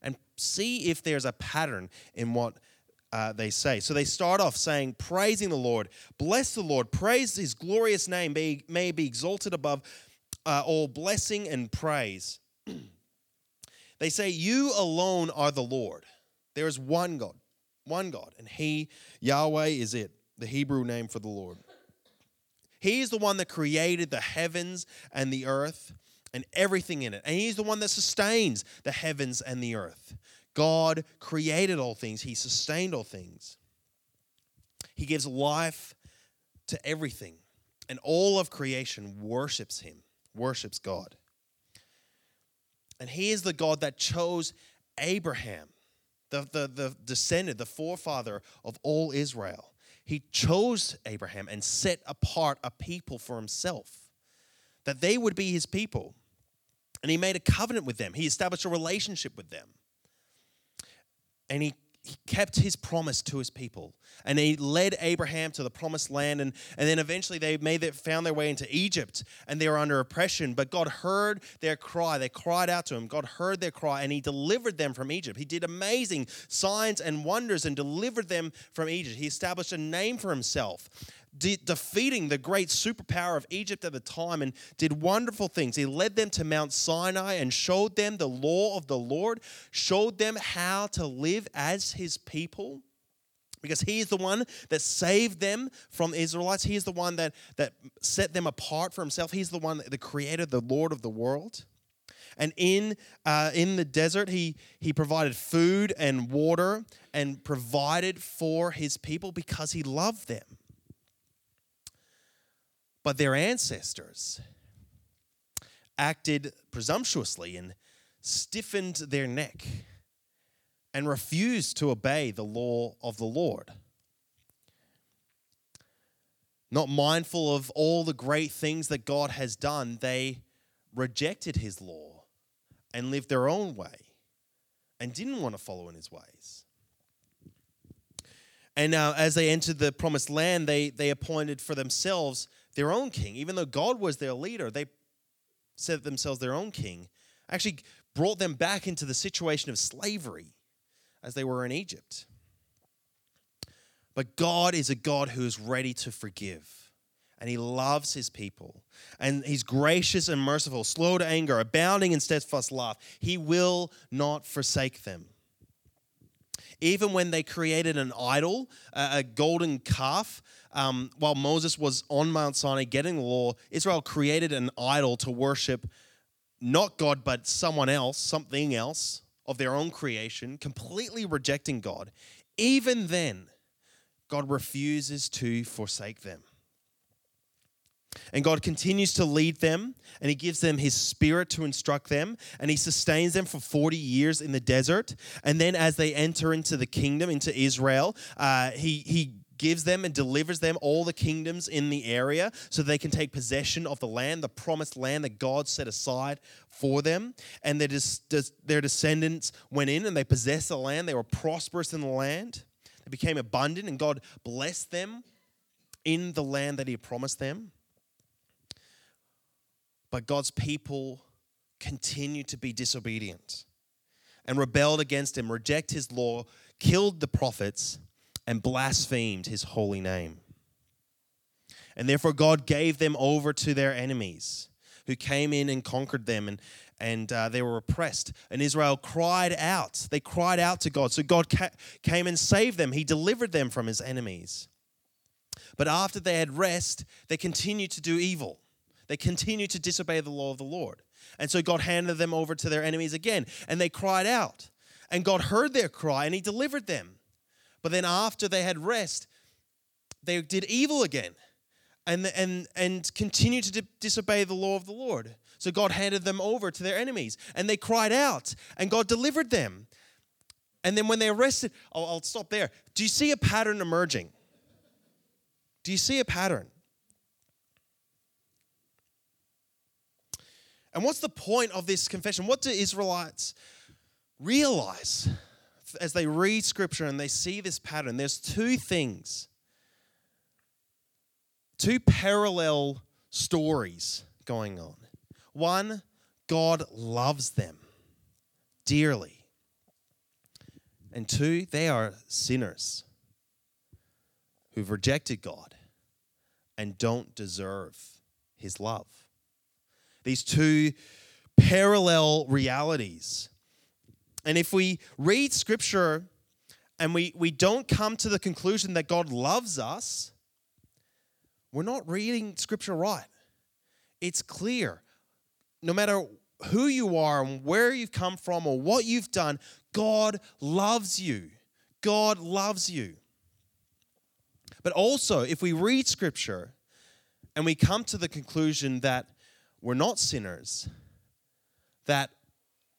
[0.03, 2.55] and see if there's a pattern in what
[3.13, 3.81] uh, they say.
[3.81, 8.33] So they start off saying, praising the Lord, bless the Lord, praise his glorious name,
[8.33, 9.83] may, may be exalted above
[10.49, 12.41] uh, all blessing and praise.
[13.99, 16.05] they say, You alone are the Lord.
[16.55, 17.35] There is one God,
[17.85, 18.89] one God, and He,
[19.21, 21.59] Yahweh, is it, the Hebrew name for the Lord.
[22.81, 25.93] He is the one that created the heavens and the earth
[26.33, 27.23] and everything in it.
[27.27, 30.17] And He's the one that sustains the heavens and the earth.
[30.55, 33.59] God created all things, He sustained all things.
[34.95, 35.95] He gives life
[36.69, 37.35] to everything,
[37.89, 40.03] and all of creation worships Him,
[40.39, 41.17] worships God.
[43.01, 44.53] And He is the God that chose
[44.99, 45.69] Abraham,
[46.31, 49.73] the, the, the descendant, the forefather of all Israel.
[50.05, 54.09] He chose Abraham and set apart a people for Himself,
[54.85, 56.15] that they would be His people.
[57.03, 59.69] And He made a covenant with them, He established a relationship with them
[61.51, 63.95] and he, he kept his promise to his people.
[64.25, 66.41] And he led Abraham to the promised land.
[66.41, 69.79] And, and then eventually they made their, found their way into Egypt and they were
[69.79, 70.55] under oppression.
[70.55, 72.19] But God heard their cry.
[72.19, 73.07] They cried out to him.
[73.07, 75.39] God heard their cry and he delivered them from Egypt.
[75.39, 79.17] He did amazing signs and wonders and delivered them from Egypt.
[79.17, 80.89] He established a name for himself
[81.37, 85.77] de- defeating the great superpower of Egypt at the time and did wonderful things.
[85.77, 90.19] He led them to Mount Sinai and showed them the law of the Lord, showed
[90.19, 92.81] them how to live as his people.
[93.61, 96.63] Because he is the one that saved them from the Israelites.
[96.63, 99.33] He is the one that, that set them apart for himself.
[99.33, 101.65] He's the one, the creator, the Lord of the world.
[102.37, 108.71] And in, uh, in the desert, he, he provided food and water and provided for
[108.71, 110.45] his people because he loved them.
[113.09, 114.39] But their ancestors
[115.97, 117.75] acted presumptuously and
[118.21, 119.67] stiffened their neck
[120.93, 123.71] and refused to obey the law of the Lord.
[126.71, 130.43] Not mindful of all the great things that God has done, they
[130.95, 132.25] rejected his law
[132.93, 134.13] and lived their own way
[135.01, 136.67] and didn't want to follow in his ways.
[138.77, 143.11] And uh, as they entered the promised land, they, they appointed for themselves their own
[143.11, 143.37] king.
[143.37, 144.87] Even though God was their leader, they
[145.77, 147.09] set themselves their own king.
[147.51, 147.79] Actually,
[148.15, 150.55] brought them back into the situation of slavery
[151.23, 152.27] as they were in Egypt.
[154.15, 156.69] But God is a God who is ready to forgive.
[157.41, 158.83] And he loves his people.
[159.21, 162.97] And he's gracious and merciful, slow to anger, abounding in steadfast love.
[163.21, 165.27] He will not forsake them.
[166.81, 172.57] Even when they created an idol, a golden calf, um, while Moses was on Mount
[172.57, 175.89] Sinai getting the law, Israel created an idol to worship
[176.61, 182.11] not God, but someone else, something else of their own creation, completely rejecting God.
[182.57, 183.49] Even then,
[184.29, 186.43] God refuses to forsake them.
[188.33, 192.37] And God continues to lead them, and He gives them His Spirit to instruct them,
[192.59, 195.15] and He sustains them for 40 years in the desert.
[195.45, 200.05] And then, as they enter into the kingdom, into Israel, uh, He, he gives them
[200.05, 204.01] and delivers them all the kingdoms in the area so they can take possession of
[204.01, 207.35] the land, the promised land that God set aside for them.
[207.63, 207.89] And their,
[208.65, 211.09] their descendants went in and they possessed the land.
[211.09, 212.63] They were prosperous in the land.
[213.05, 215.25] They became abundant, and God blessed them
[216.05, 217.73] in the land that He promised them.
[220.11, 221.23] But God's people
[221.81, 223.65] continued to be disobedient
[224.45, 226.45] and rebelled against Him, reject His law,
[226.79, 227.99] killed the prophets
[228.49, 230.41] and blasphemed his holy name.
[231.95, 234.71] And therefore, God gave them over to their enemies
[235.07, 236.63] who came in and conquered them, and,
[236.99, 238.33] and uh, they were oppressed.
[238.51, 240.09] And Israel cried out.
[240.11, 241.13] They cried out to God.
[241.13, 241.71] So God ca-
[242.03, 244.69] came and saved them, He delivered them from His enemies.
[245.77, 248.61] But after they had rest, they continued to do evil.
[249.09, 251.03] They continued to disobey the law of the Lord.
[251.39, 254.71] And so God handed them over to their enemies again, and they cried out.
[255.11, 257.17] And God heard their cry, and He delivered them.
[257.83, 259.27] But then after they had rest,
[260.23, 261.35] they did evil again
[262.07, 265.37] and, and, and continued to disobey the law of the Lord.
[265.59, 269.51] So God handed them over to their enemies and they cried out and God delivered
[269.51, 269.87] them.
[270.85, 272.71] And then when they arrested, oh, I'll stop there.
[272.95, 274.31] Do you see a pattern emerging?
[275.83, 276.69] Do you see a pattern?
[280.99, 282.49] And what's the point of this confession?
[282.49, 283.55] What do Israelites
[284.41, 285.29] realize?
[286.01, 289.49] as they read scripture and they see this pattern, there's two things,
[291.79, 294.97] two parallel stories going on.
[295.53, 296.03] One,
[296.49, 297.79] God loves them
[298.85, 299.45] dearly.
[301.13, 303.05] And two, they are sinners
[304.73, 305.75] who've rejected God
[306.77, 307.97] and don't deserve
[308.57, 309.07] his love.
[310.29, 310.93] These two
[311.57, 313.49] parallel realities.
[314.45, 316.27] And if we read scripture
[316.99, 320.33] and we, we don't come to the conclusion that God loves us,
[321.73, 323.25] we're not reading scripture right.
[324.21, 325.01] It's clear.
[325.83, 326.23] No matter
[326.67, 329.59] who you are and where you've come from or what you've done,
[329.95, 331.49] God loves you.
[332.03, 333.17] God loves you.
[334.83, 336.75] But also, if we read scripture
[337.57, 339.25] and we come to the conclusion that
[339.81, 340.89] we're not sinners,
[342.07, 342.31] that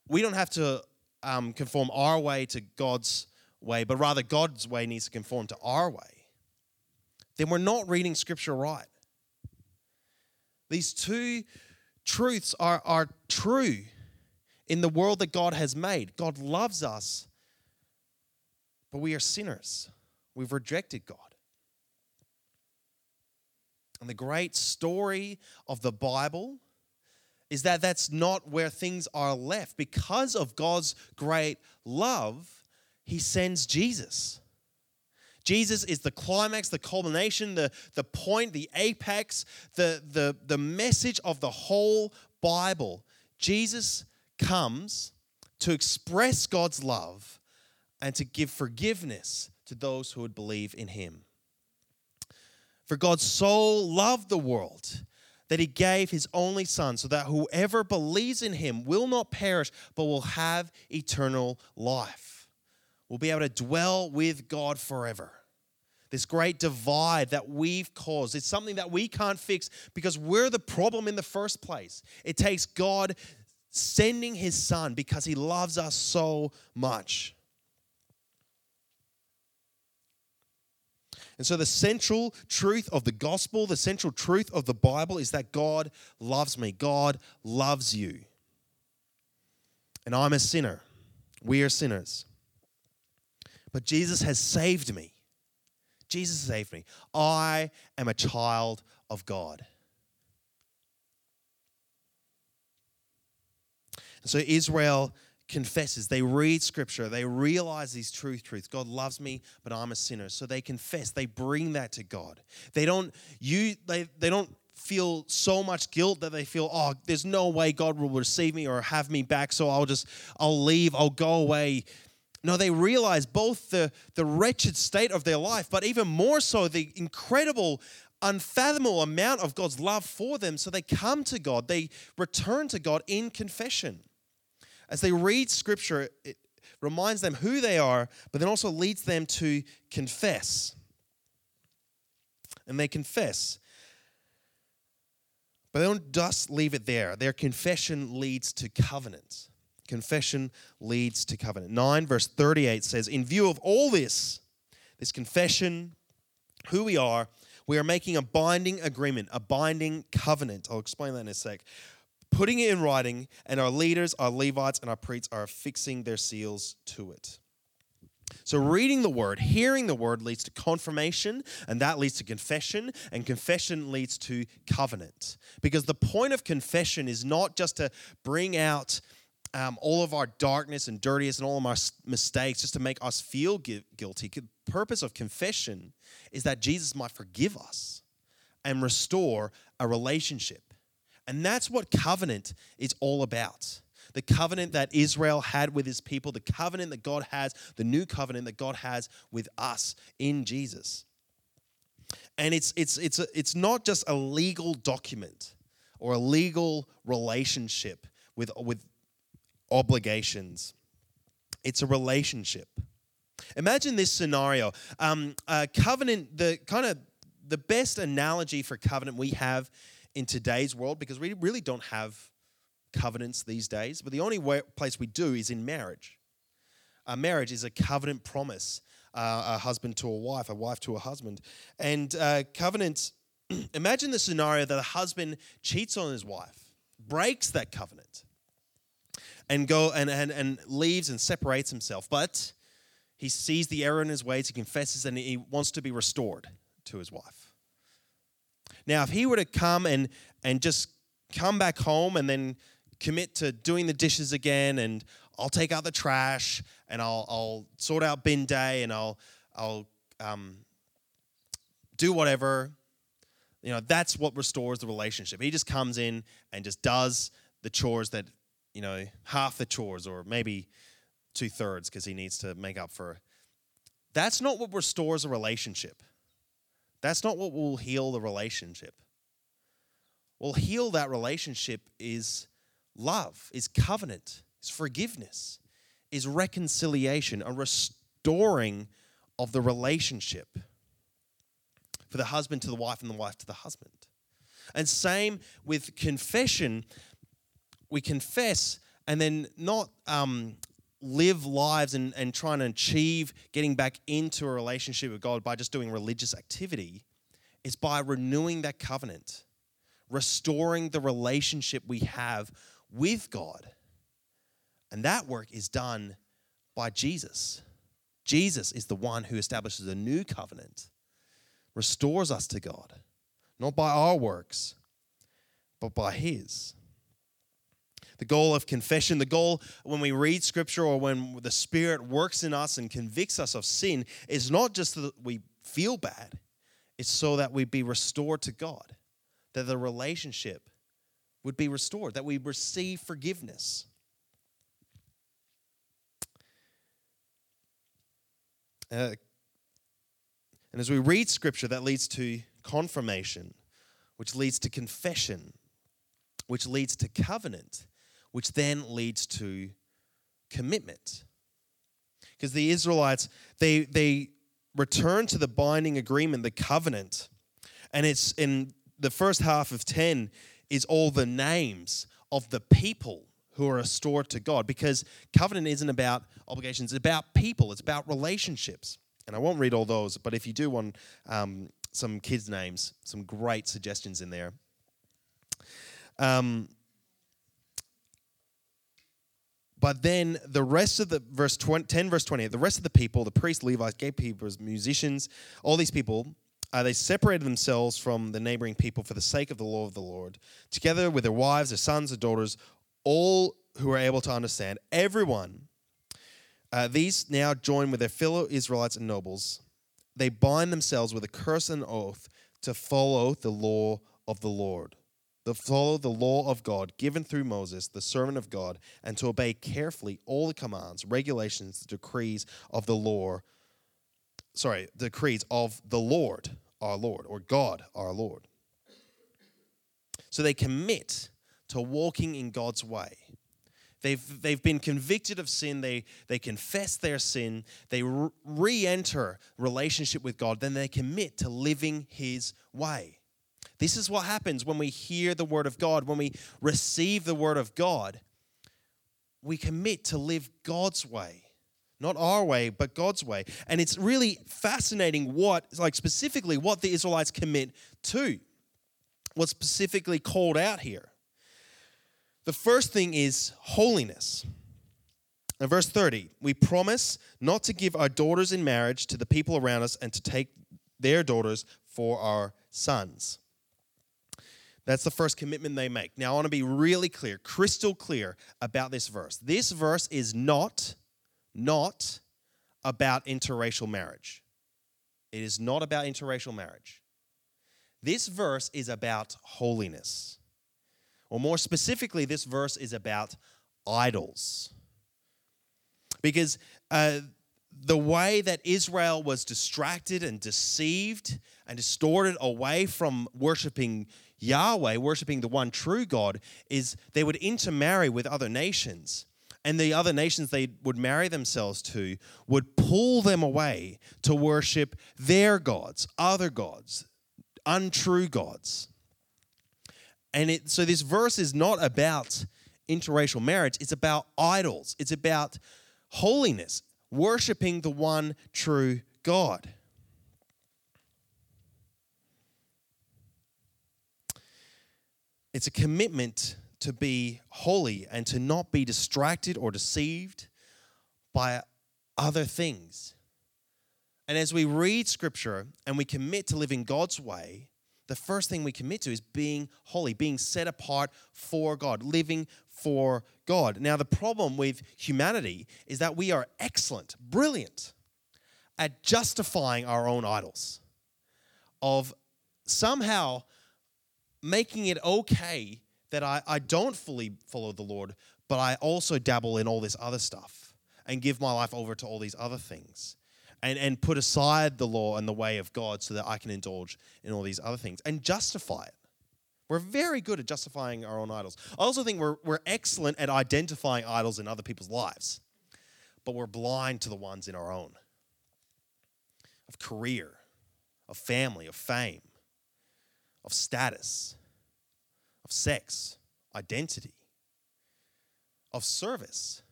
[0.07, 0.83] we don't have to
[1.23, 3.27] um, conform our way to God's
[3.61, 6.27] way, but rather God's way needs to conform to our way,
[7.37, 8.85] then we're not reading scripture right.
[10.69, 11.43] These two
[12.05, 13.77] truths are, are true
[14.67, 16.15] in the world that God has made.
[16.15, 17.27] God loves us,
[18.91, 19.89] but we are sinners.
[20.35, 21.17] We've rejected God.
[23.99, 26.59] And the great story of the Bible
[27.49, 29.77] is that that's not where things are left.
[29.77, 32.47] Because of God's great love,
[33.03, 34.39] He sends Jesus.
[35.43, 41.19] Jesus is the climax, the culmination, the, the point, the apex, the, the, the message
[41.23, 43.03] of the whole Bible.
[43.39, 44.05] Jesus
[44.37, 45.11] comes
[45.59, 47.39] to express God's love
[48.01, 51.25] and to give forgiveness to those who would believe in Him.
[52.85, 55.03] For God so loved the world
[55.49, 59.71] that he gave his only son so that whoever believes in him will not perish
[59.95, 62.47] but will have eternal life.
[63.09, 65.31] We'll be able to dwell with God forever.
[66.11, 70.59] This great divide that we've caused, it's something that we can't fix because we're the
[70.59, 72.01] problem in the first place.
[72.23, 73.15] It takes God
[73.69, 77.35] sending his son because he loves us so much.
[81.39, 85.31] And so, the central truth of the gospel, the central truth of the Bible is
[85.31, 86.73] that God loves me.
[86.73, 88.19] God loves you.
[90.05, 90.81] And I'm a sinner.
[91.41, 92.25] We are sinners.
[93.71, 95.13] But Jesus has saved me.
[96.09, 96.83] Jesus saved me.
[97.13, 99.65] I am a child of God.
[104.25, 105.13] So Israel
[105.49, 106.07] confesses.
[106.07, 107.09] They read scripture.
[107.09, 108.67] They realize these truth truths.
[108.67, 110.29] God loves me, but I'm a sinner.
[110.29, 111.11] So they confess.
[111.11, 112.39] They bring that to God.
[112.73, 117.25] They don't you they, they don't feel so much guilt that they feel, oh, there's
[117.25, 120.07] no way God will receive me or have me back, so I'll just
[120.39, 121.83] I'll leave, I'll go away.
[122.41, 126.69] No, they realize both the, the wretched state of their life, but even more so
[126.69, 127.81] the incredible
[128.21, 130.57] unfathomable amount of God's love for them.
[130.57, 133.99] So they come to God, they return to God in confession.
[134.89, 136.37] As they read scripture, it
[136.81, 140.75] reminds them who they are, but then also leads them to confess.
[142.67, 143.59] And they confess.
[145.71, 147.15] But they don't just leave it there.
[147.15, 149.49] Their confession leads to covenant.
[149.87, 151.71] Confession leads to covenant.
[151.71, 154.39] 9 verse 38 says, In view of all this,
[154.97, 155.95] this confession,
[156.69, 157.27] who we are,
[157.67, 160.67] we are making a binding agreement, a binding covenant.
[160.71, 161.61] I'll explain that in a sec
[162.31, 166.17] putting it in writing, and our leaders, our Levites, and our priests are affixing their
[166.17, 167.39] seals to it.
[168.43, 172.91] So, reading the word, hearing the word leads to confirmation, and that leads to confession,
[173.11, 175.37] and confession leads to covenant.
[175.61, 177.89] Because the point of confession is not just to
[178.23, 179.01] bring out
[179.53, 182.97] um, all of our darkness and dirtiness and all of our mistakes just to make
[183.01, 184.27] us feel gu- guilty.
[184.27, 185.93] The purpose of confession
[186.31, 188.03] is that Jesus might forgive us
[188.63, 190.68] and restore a relationship.
[191.29, 193.81] And that's what covenant is all about.
[194.13, 198.07] The covenant that Israel had with his people, the covenant that God has, the new
[198.07, 201.05] covenant that God has with us in Jesus.
[202.39, 205.53] And it's, it's, it's, a, it's not just a legal document
[205.99, 208.83] or a legal relationship with, with
[209.69, 210.73] obligations,
[211.63, 212.69] it's a relationship.
[213.55, 214.71] Imagine this scenario.
[214.97, 215.35] Um,
[215.75, 216.97] covenant, the kind of
[217.47, 219.69] the best analogy for covenant we have
[220.15, 222.17] in today's world because we really don't have
[222.93, 224.01] covenants these days.
[224.01, 226.17] But the only way, place we do is in marriage.
[227.05, 228.81] A marriage is a covenant promise,
[229.13, 231.41] uh, a husband to a wife, a wife to a husband.
[231.79, 233.13] And uh, covenants,
[233.73, 236.69] imagine the scenario that a husband cheats on his wife,
[237.07, 238.23] breaks that covenant,
[239.49, 242.07] and go and, and, and leaves and separates himself.
[242.09, 242.53] But
[243.17, 246.47] he sees the error in his ways, he confesses, and he wants to be restored
[246.85, 247.38] to his wife.
[248.89, 250.09] Now, if he were to come and,
[250.43, 250.89] and just
[251.31, 252.55] come back home and then
[252.99, 255.05] commit to doing the dishes again and
[255.37, 259.19] I'll take out the trash and I'll, I'll sort out bin day and I'll,
[259.55, 259.87] I'll
[260.19, 260.57] um,
[261.97, 262.71] do whatever.
[263.61, 265.39] You know, that's what restores the relationship.
[265.39, 267.29] He just comes in and just does
[267.61, 268.25] the chores that,
[268.73, 270.67] you know, half the chores or maybe
[271.35, 273.19] two thirds because he needs to make up for.
[274.13, 276.01] That's not what restores a relationship.
[277.01, 278.93] That's not what will heal the relationship.
[280.39, 282.47] Will heal that relationship is
[282.97, 285.59] love, is covenant, is forgiveness,
[286.11, 288.87] is reconciliation, a restoring
[289.37, 290.47] of the relationship
[292.09, 293.91] for the husband to the wife and the wife to the husband.
[294.75, 296.85] And same with confession.
[297.89, 300.57] We confess and then not um,
[301.01, 305.55] live lives and, and trying to achieve getting back into a relationship with God by
[305.55, 307.03] just doing religious activity.
[307.63, 309.43] It's by renewing that covenant,
[310.09, 312.51] restoring the relationship we have
[312.91, 313.69] with God.
[314.91, 316.15] And that work is done
[316.75, 317.61] by Jesus.
[318.23, 320.89] Jesus is the one who establishes a new covenant,
[321.75, 322.93] restores us to God,
[323.59, 324.75] not by our works,
[325.79, 326.73] but by His.
[328.19, 332.43] The goal of confession, the goal when we read scripture or when the Spirit works
[332.43, 336.37] in us and convicts us of sin, is not just that we feel bad,
[336.97, 338.95] it's so that we be restored to God,
[339.53, 340.69] that the relationship
[341.43, 343.85] would be restored, that we receive forgiveness.
[348.91, 349.13] Uh,
[350.73, 353.53] and as we read scripture, that leads to confirmation,
[354.17, 355.53] which leads to confession,
[356.47, 357.85] which leads to covenant,
[358.31, 359.69] which then leads to
[360.49, 361.23] commitment.
[362.37, 364.29] Because the Israelites, they, they
[364.75, 367.29] return to the binding agreement, the covenant.
[367.93, 370.31] And it's in the first half of 10
[370.69, 375.03] is all the names of the people who are restored to God because
[375.37, 378.97] covenant isn't about obligations, it's about people, it's about relationships.
[379.27, 382.93] And I won't read all those, but if you do want um, some kids' names,
[383.03, 384.53] some great suggestions in there.
[386.17, 386.69] Um,
[389.79, 392.89] but then the rest of the verse 20, 10, verse 20, the rest of the
[392.89, 395.29] people, the priests, Levites, gatekeepers, musicians,
[395.63, 396.35] all these people,
[396.71, 399.93] uh, they separated themselves from the neighboring people for the sake of the law of
[399.93, 400.37] the Lord,
[400.69, 402.57] together with their wives, their sons, their daughters,
[403.03, 404.77] all who are able to understand.
[404.91, 405.67] Everyone,
[406.71, 409.61] uh, these now join with their fellow Israelites and nobles.
[410.15, 412.27] They bind themselves with a curse and oath
[412.61, 414.95] to follow the law of the Lord
[415.49, 419.27] to follow the law of God given through Moses, the servant of God, and to
[419.27, 423.39] obey carefully all the commands, regulations, decrees of the law.
[424.53, 428.47] Sorry, decrees of the Lord, our Lord, or God, our Lord.
[430.29, 431.29] So they commit
[431.69, 433.17] to walking in God's way.
[434.01, 435.81] They've, they've been convicted of sin.
[435.81, 437.65] They, they confess their sin.
[437.89, 440.59] They re enter relationship with God.
[440.59, 443.18] Then they commit to living His way.
[443.79, 447.35] This is what happens when we hear the word of God, when we receive the
[447.35, 448.19] word of God.
[449.41, 451.43] We commit to live God's way,
[451.99, 453.45] not our way, but God's way.
[453.67, 457.71] And it's really fascinating what, like specifically, what the Israelites commit
[458.03, 458.39] to.
[459.35, 461.09] What's specifically called out here.
[462.45, 464.45] The first thing is holiness.
[465.61, 469.55] In verse 30, we promise not to give our daughters in marriage to the people
[469.55, 470.49] around us and to take
[470.99, 473.39] their daughters for our sons.
[474.89, 476.13] That's the first commitment they make.
[476.17, 479.37] Now, I want to be really clear, crystal clear about this verse.
[479.37, 480.95] This verse is not,
[481.53, 482.19] not
[482.83, 484.41] about interracial marriage.
[485.31, 487.03] It is not about interracial marriage.
[488.01, 490.39] This verse is about holiness.
[491.29, 493.35] Or more specifically, this verse is about
[493.85, 494.73] idols.
[496.23, 496.57] Because
[496.89, 497.19] uh,
[497.79, 501.37] the way that Israel was distracted and deceived
[501.67, 504.07] and distorted away from worshiping
[504.39, 509.25] Yahweh, worshiping the one true God, is they would intermarry with other nations.
[509.65, 512.17] And the other nations they would marry themselves to
[512.47, 517.05] would pull them away to worship their gods, other gods,
[517.65, 518.87] untrue gods.
[520.33, 522.45] And it, so this verse is not about
[522.87, 525.59] interracial marriage, it's about idols, it's about
[526.09, 526.81] holiness,
[527.11, 529.73] worshiping the one true God.
[535.53, 540.47] It's a commitment to be holy and to not be distracted or deceived
[541.33, 541.61] by
[542.17, 543.15] other things.
[544.27, 547.67] And as we read scripture and we commit to living God's way,
[548.07, 552.47] the first thing we commit to is being holy, being set apart for God, living
[552.67, 553.79] for God.
[553.79, 557.93] Now, the problem with humanity is that we are excellent, brilliant
[558.77, 560.81] at justifying our own idols,
[561.81, 562.13] of
[562.65, 563.43] somehow
[564.41, 565.81] making it okay
[566.11, 568.15] that I, I don't fully follow the Lord,
[568.47, 570.73] but I also dabble in all this other stuff
[571.05, 573.15] and give my life over to all these other things
[573.61, 576.51] and, and put aside the law and the way of God so that I can
[576.51, 578.93] indulge in all these other things and justify it.
[579.67, 581.55] We're very good at justifying our own idols.
[581.77, 585.41] I also think we're, we're excellent at identifying idols in other people's lives,
[586.25, 587.91] but we're blind to the ones in our own
[589.67, 590.31] of career,
[591.07, 592.21] of family, of fame,
[593.43, 594.35] of status,
[595.45, 596.17] of sex,
[596.55, 597.13] identity,
[598.71, 599.63] of service,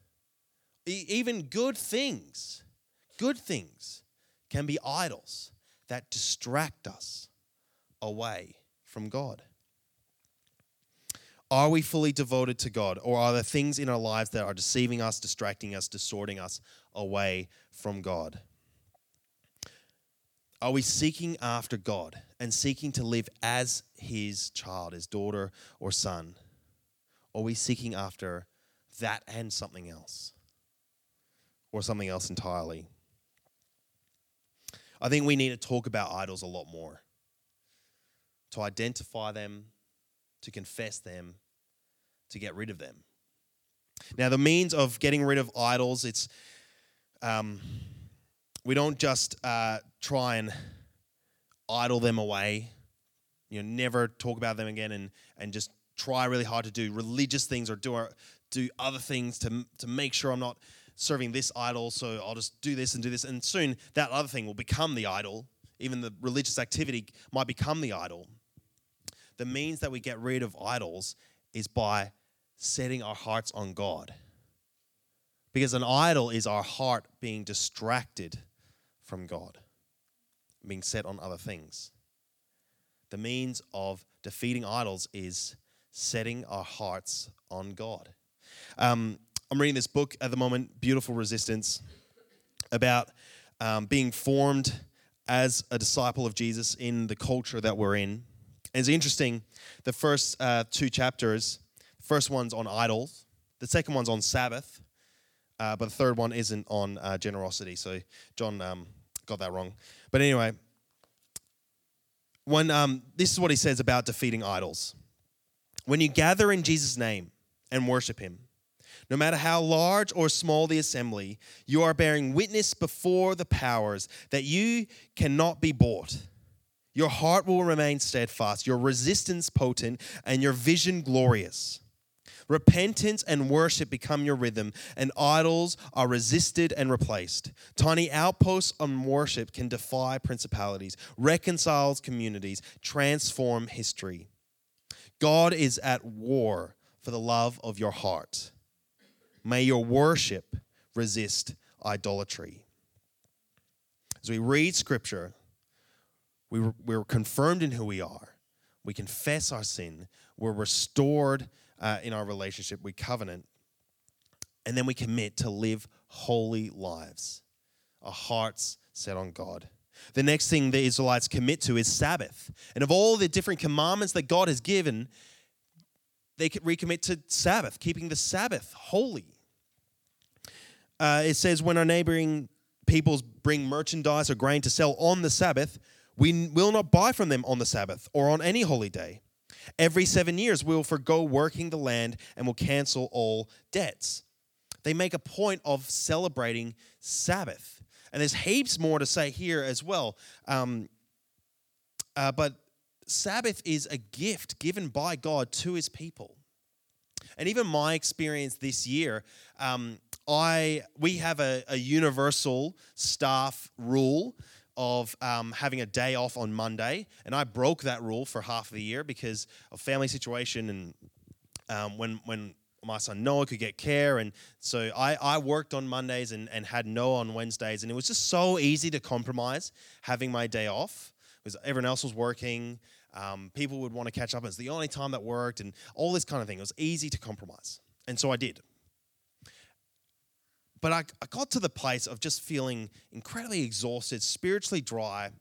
[0.85, 2.63] e- even good things.
[3.17, 4.03] Good things
[4.49, 5.51] can be idols
[5.87, 7.29] that distract us
[8.01, 9.41] away from God.
[11.49, 14.53] Are we fully devoted to God, or are there things in our lives that are
[14.53, 16.59] deceiving us, distracting us, distorting us
[16.93, 18.39] away from God?
[20.61, 25.91] Are we seeking after God and seeking to live as His child, His daughter or
[25.91, 26.35] son?
[27.33, 28.45] Or are we seeking after
[28.99, 30.33] that and something else?
[31.71, 32.87] Or something else entirely?
[34.99, 37.03] I think we need to talk about idols a lot more,
[38.51, 39.65] to identify them,
[40.41, 41.35] to confess them,
[42.29, 43.03] to get rid of them.
[44.17, 46.27] Now, the means of getting rid of idols, it's
[47.21, 47.59] um,
[48.63, 50.53] we don't just uh, try and
[51.69, 52.69] idle them away,
[53.49, 56.91] you know, never talk about them again, and and just try really hard to do
[56.93, 58.11] religious things or do our,
[58.51, 60.57] do other things to to make sure I'm not
[60.95, 61.91] serving this idol.
[61.91, 64.95] So I'll just do this and do this, and soon that other thing will become
[64.95, 65.47] the idol.
[65.79, 68.27] Even the religious activity might become the idol
[69.37, 71.15] the means that we get rid of idols
[71.53, 72.11] is by
[72.55, 74.13] setting our hearts on God.
[75.53, 78.39] Because an idol is our heart being distracted
[79.03, 79.59] from God,
[80.67, 81.91] being set on other things.
[83.09, 85.55] The means of defeating idols is
[85.91, 88.09] setting our hearts on God.
[88.77, 91.81] Um, I'm reading this book at the moment, Beautiful Resistance,
[92.71, 93.09] about
[93.61, 94.73] um, being formed
[95.27, 98.23] as a disciple of Jesus in the culture that we're in.
[98.73, 99.41] And it's interesting,
[99.85, 101.59] the first uh, two chapters,
[101.97, 103.25] the first one's on idols,
[103.59, 104.81] the second one's on Sabbath,
[105.59, 107.75] uh, but the third one isn't on uh, generosity.
[107.75, 107.99] So
[108.35, 108.85] John um,
[109.27, 109.73] got that wrong.
[110.11, 110.53] But anyway,
[112.45, 114.95] when um, this is what he says about defeating idols.
[115.85, 117.31] When you gather in Jesus' name
[117.71, 118.39] and worship him,
[119.09, 124.09] no matter how large or small the assembly, you are bearing witness before the powers
[124.31, 126.17] that you cannot be bought
[126.97, 131.79] your heart will remain steadfast, your resistance potent, and your vision glorious.
[132.47, 137.51] Repentance and worship become your rhythm, and idols are resisted and replaced.
[137.75, 144.29] Tiny outposts on worship can defy principalities, reconcile communities, transform history.
[145.19, 148.51] God is at war for the love of your heart.
[149.43, 150.55] May your worship
[150.95, 152.65] resist idolatry.
[154.21, 155.33] As we read scripture,
[156.49, 158.35] we were, we were confirmed in who we are.
[158.83, 160.07] We confess our sin.
[160.37, 162.79] We're restored uh, in our relationship.
[162.83, 163.45] We covenant.
[164.65, 167.41] And then we commit to live holy lives,
[168.01, 169.69] our hearts set on God.
[170.13, 172.51] The next thing the Israelites commit to is Sabbath.
[172.75, 175.07] And of all the different commandments that God has given,
[176.37, 179.25] they recommit to Sabbath, keeping the Sabbath holy.
[180.99, 182.49] Uh, it says, when our neighboring
[182.85, 185.79] peoples bring merchandise or grain to sell on the Sabbath,
[186.17, 189.21] we will not buy from them on the Sabbath or on any holy day.
[189.77, 194.23] Every seven years, we will forego working the land and will cancel all debts.
[194.83, 197.81] They make a point of celebrating Sabbath.
[198.13, 200.17] And there's heaps more to say here as well.
[200.47, 200.87] Um,
[202.15, 202.55] uh, but
[203.05, 206.35] Sabbath is a gift given by God to his people.
[207.37, 209.23] And even my experience this year,
[209.59, 214.35] um, I we have a, a universal staff rule
[214.77, 218.69] of um, having a day off on Monday, and I broke that rule for half
[218.69, 220.93] of the year because of family situation and
[221.69, 222.53] um, when when
[222.85, 226.65] my son Noah could get care, and so I, I worked on Mondays and, and
[226.65, 229.71] had Noah on Wednesdays, and it was just so easy to compromise
[230.01, 231.11] having my day off
[231.43, 232.79] because everyone else was working.
[233.13, 234.45] Um, people would want to catch up.
[234.45, 236.59] It's the only time that worked, and all this kind of thing.
[236.59, 238.61] It was easy to compromise, and so I did
[240.87, 245.31] but I, I got to the place of just feeling incredibly exhausted, spiritually dry.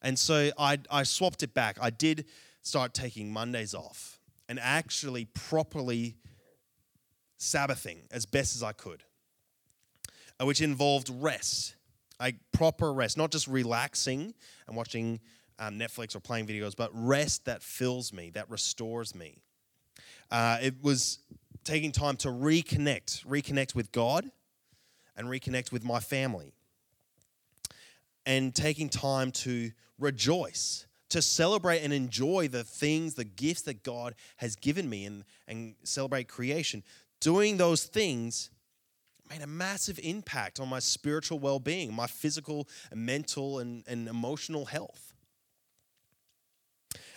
[0.00, 1.76] And so I, I swapped it back.
[1.78, 2.24] I did
[2.62, 6.16] start taking Mondays off and actually properly
[7.36, 9.02] Sabbathing as best as I could,
[10.40, 11.74] uh, which involved rest,
[12.18, 14.32] like proper rest, not just relaxing
[14.66, 15.20] and watching
[15.58, 19.36] um, Netflix or playing videos, but rest that fills me, that restores me.
[20.30, 21.18] Uh, it was
[21.62, 24.30] taking time to reconnect, reconnect with God
[25.16, 26.52] and reconnect with my family.
[28.26, 34.14] And taking time to rejoice, to celebrate and enjoy the things, the gifts that God
[34.36, 36.82] has given me and, and celebrate creation.
[37.20, 38.50] Doing those things
[39.30, 44.08] made a massive impact on my spiritual well being, my physical, and mental, and, and
[44.08, 45.12] emotional health.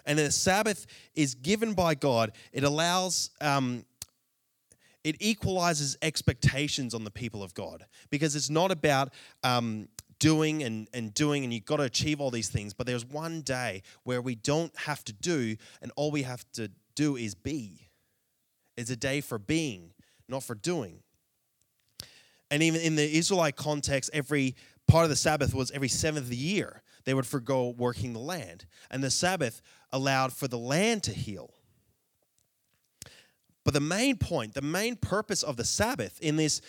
[0.06, 3.84] And the Sabbath is given by God, it allows um,
[5.08, 9.88] it equalizes expectations on the people of God because it's not about um,
[10.20, 13.40] doing and, and doing and you've got to achieve all these things, but there's one
[13.40, 17.90] day where we don't have to do and all we have to do is be.
[18.76, 19.94] It's a day for being,
[20.28, 21.00] not for doing.
[22.52, 24.58] And even in the Israelite context, every
[24.90, 26.84] part of the Sabbath was every seventh year.
[27.06, 28.66] They would forego working the land.
[28.92, 29.62] And the Sabbath
[29.94, 31.54] allowed for the land to heal.
[33.68, 36.62] But the main point, the main purpose of the Sabbath in this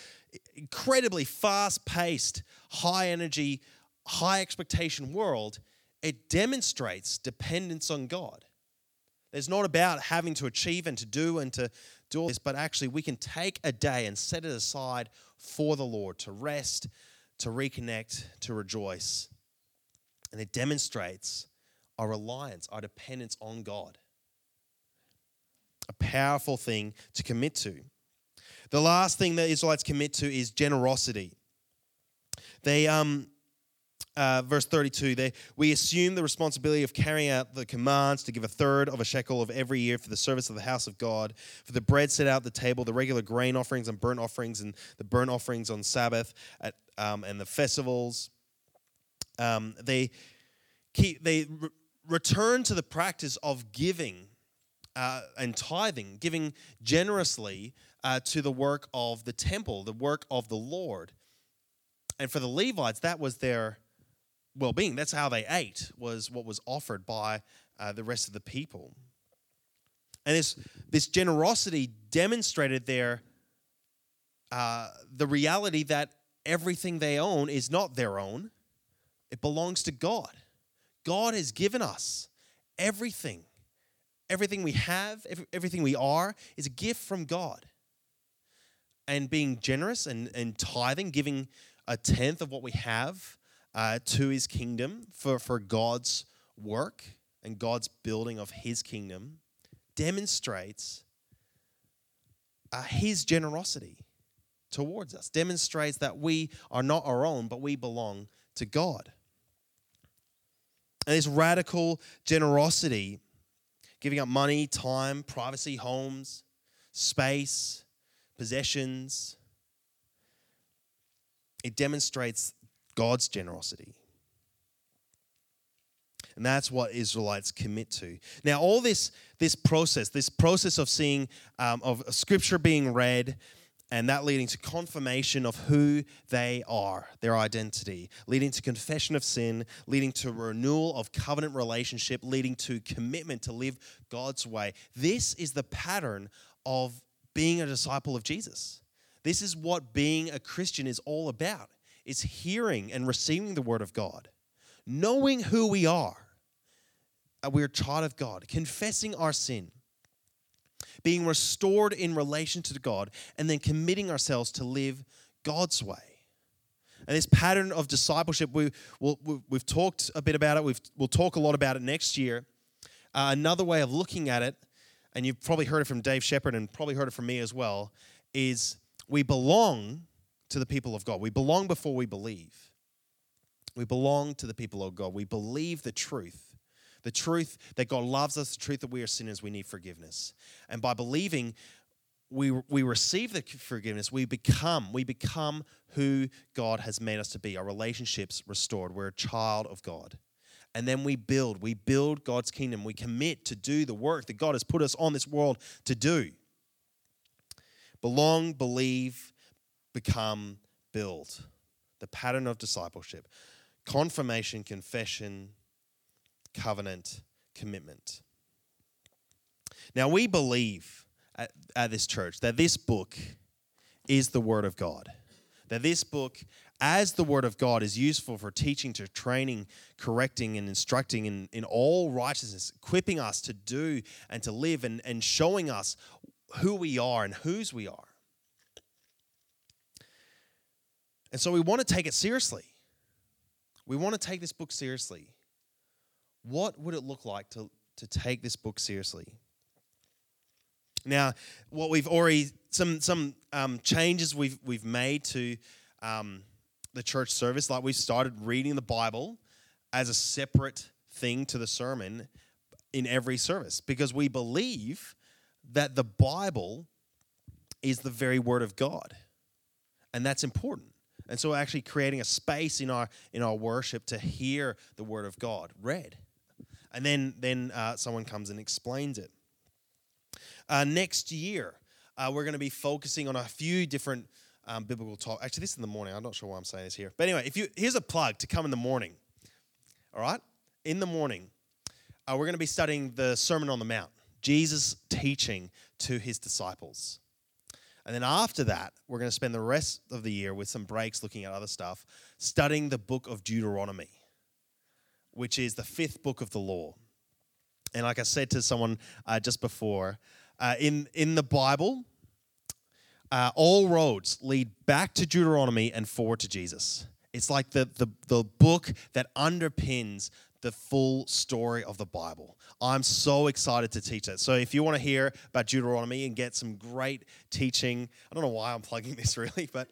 [0.53, 3.61] incredibly fast paced, high energy,
[4.05, 5.59] high expectation world,
[6.01, 8.43] it demonstrates dependence on God.
[9.31, 11.71] It's not about having to achieve and to do and to
[12.09, 15.77] do all this, but actually we can take a day and set it aside for
[15.77, 16.89] the Lord to rest,
[17.37, 19.29] to reconnect, to rejoice.
[20.33, 21.47] And it demonstrates
[21.97, 23.97] our reliance, our dependence on God
[25.89, 27.75] a powerful thing to commit to.
[28.69, 31.33] The last thing that Israelites commit to is generosity.
[32.61, 33.27] They, um,
[34.15, 38.43] uh, verse 32, they, we assume the responsibility of carrying out the commands to give
[38.43, 40.97] a third of a shekel of every year for the service of the house of
[40.97, 41.33] God,
[41.65, 44.61] for the bread set out at the table, the regular grain offerings and burnt offerings,
[44.61, 48.29] and the burnt offerings on Sabbath, at, um, and the festivals.
[49.39, 50.11] Um, they
[50.93, 51.69] keep, they re-
[52.07, 54.28] return to the practice of giving
[54.99, 57.73] uh, and tithing, giving generously
[58.03, 61.13] uh, to the work of the temple, the work of the Lord.
[62.19, 63.79] And for the Levites, that was their
[64.57, 64.97] well-being.
[64.97, 65.89] That's how they ate.
[65.97, 67.43] Was what was offered by
[67.79, 68.93] uh, the rest of the people.
[70.25, 70.57] And this
[70.89, 73.21] this generosity demonstrated their
[74.51, 76.09] uh, the reality that
[76.45, 78.51] everything they own is not their own.
[79.31, 80.31] It belongs to God.
[81.05, 82.27] God has given us
[82.77, 83.45] everything
[84.29, 87.65] everything we have, everything we are, is a gift from God.
[89.07, 91.47] And being generous and, and tithing, giving
[91.87, 93.37] a tenth of what we have
[93.73, 96.25] uh, to his kingdom for, for God's
[96.57, 97.03] work
[97.41, 99.39] and God's building of his kingdom
[99.95, 101.03] demonstrates
[102.71, 103.97] uh, his generosity
[104.71, 109.11] towards us, demonstrates that we are not our own, but we belong to God.
[111.07, 113.19] And this radical generosity
[113.99, 116.43] giving up money, time, privacy, homes,
[116.91, 117.83] space,
[118.37, 119.35] possessions.
[121.63, 122.53] It demonstrates
[122.95, 123.93] God's generosity.
[126.35, 128.17] And that's what Israelites commit to.
[128.45, 131.27] Now, all this, this process, this process of seeing,
[131.59, 133.35] um, of scripture being read,
[133.91, 139.23] and that leading to confirmation of who they are, their identity, leading to confession of
[139.23, 143.79] sin, leading to renewal of covenant relationship, leading to commitment to live
[144.09, 144.73] God's way.
[144.95, 146.29] This is the pattern
[146.65, 147.01] of
[147.33, 148.81] being a disciple of Jesus.
[149.23, 151.69] This is what being a Christian is all about.
[152.05, 154.29] Is hearing and receiving the word of God,
[154.87, 156.15] knowing who we are.
[157.43, 159.69] Uh, we're a child of God, confessing our sin,
[161.03, 165.03] being restored in relation to God, and then committing ourselves to live
[165.43, 165.97] God's way.
[167.07, 170.63] And this pattern of discipleship, we, we'll, we've talked a bit about it.
[170.63, 172.45] We've, we'll talk a lot about it next year.
[173.13, 174.55] Uh, another way of looking at it,
[175.13, 177.53] and you've probably heard it from Dave Shepard and probably heard it from me as
[177.53, 177.91] well,
[178.33, 178.77] is
[179.07, 180.03] we belong
[180.49, 181.19] to the people of God.
[181.19, 182.53] We belong before we believe.
[183.75, 185.13] We belong to the people of God.
[185.13, 186.48] We believe the truth
[187.03, 190.33] the truth that God loves us, the truth that we are sinners, we need forgiveness.
[190.67, 191.55] And by believing,
[192.29, 197.39] we, we receive the forgiveness, we become, we become who God has made us to
[197.39, 197.57] be.
[197.57, 198.93] Our relationships restored.
[198.93, 200.17] We're a child of God.
[200.75, 202.83] And then we build, we build God's kingdom.
[202.83, 205.95] We commit to do the work that God has put us on this world to
[205.95, 206.31] do.
[208.01, 209.33] Belong, believe,
[209.93, 210.59] become,
[210.93, 211.43] build.
[211.99, 213.27] The pattern of discipleship.
[213.85, 215.49] Confirmation, confession,
[216.53, 217.21] covenant
[217.55, 218.21] commitment.
[219.95, 223.17] Now, we believe at, at this church that this book
[224.07, 225.09] is the Word of God.
[225.69, 226.37] That this book,
[226.81, 231.49] as the Word of God, is useful for teaching, to training, correcting, and instructing in,
[231.51, 235.95] in all righteousness, equipping us to do and to live, and, and showing us
[236.57, 238.07] who we are and whose we are.
[241.31, 242.63] And so we want to take it seriously.
[243.85, 245.29] We want to take this book seriously.
[246.43, 249.25] What would it look like to, to take this book seriously?
[251.05, 251.33] Now,
[251.69, 255.57] what we've already some some um, changes we've we've made to
[256.01, 256.43] um,
[256.93, 259.37] the church service, like we've started reading the Bible
[259.93, 262.27] as a separate thing to the sermon
[262.93, 265.15] in every service because we believe
[265.71, 266.87] that the Bible
[267.81, 269.15] is the very word of God,
[270.13, 270.89] and that's important.
[271.29, 275.25] And so, actually, creating a space in our in our worship to hear the word
[275.25, 276.17] of God read,
[276.91, 279.31] and then then uh, someone comes and explains it.
[280.67, 281.73] Uh, next year,
[282.17, 284.27] uh, we're going to be focusing on a few different
[284.67, 285.45] um, biblical topics.
[285.45, 286.13] Actually, this is in the morning.
[286.13, 287.11] I'm not sure why I'm saying this here.
[287.17, 289.13] But anyway, if you here's a plug to come in the morning.
[290.13, 290.41] All right,
[290.85, 291.49] in the morning,
[292.27, 294.09] uh, we're going to be studying the Sermon on the Mount,
[294.41, 295.69] Jesus teaching
[295.99, 297.19] to his disciples.
[298.05, 300.83] And then after that, we're going to spend the rest of the year with some
[300.83, 302.05] breaks looking at other stuff,
[302.39, 304.09] studying the book of Deuteronomy,
[305.39, 306.93] which is the fifth book of the law.
[307.93, 310.19] And like I said to someone uh, just before,
[310.59, 312.03] uh, in, in the Bible,
[313.31, 317.07] uh, all roads lead back to Deuteronomy and forward to Jesus.
[317.31, 320.29] It's like the, the, the book that underpins
[320.61, 322.57] the full story of the Bible.
[322.81, 324.41] I'm so excited to teach that.
[324.41, 328.43] So if you want to hear about Deuteronomy and get some great teaching, I don't
[328.43, 329.87] know why I'm plugging this really, but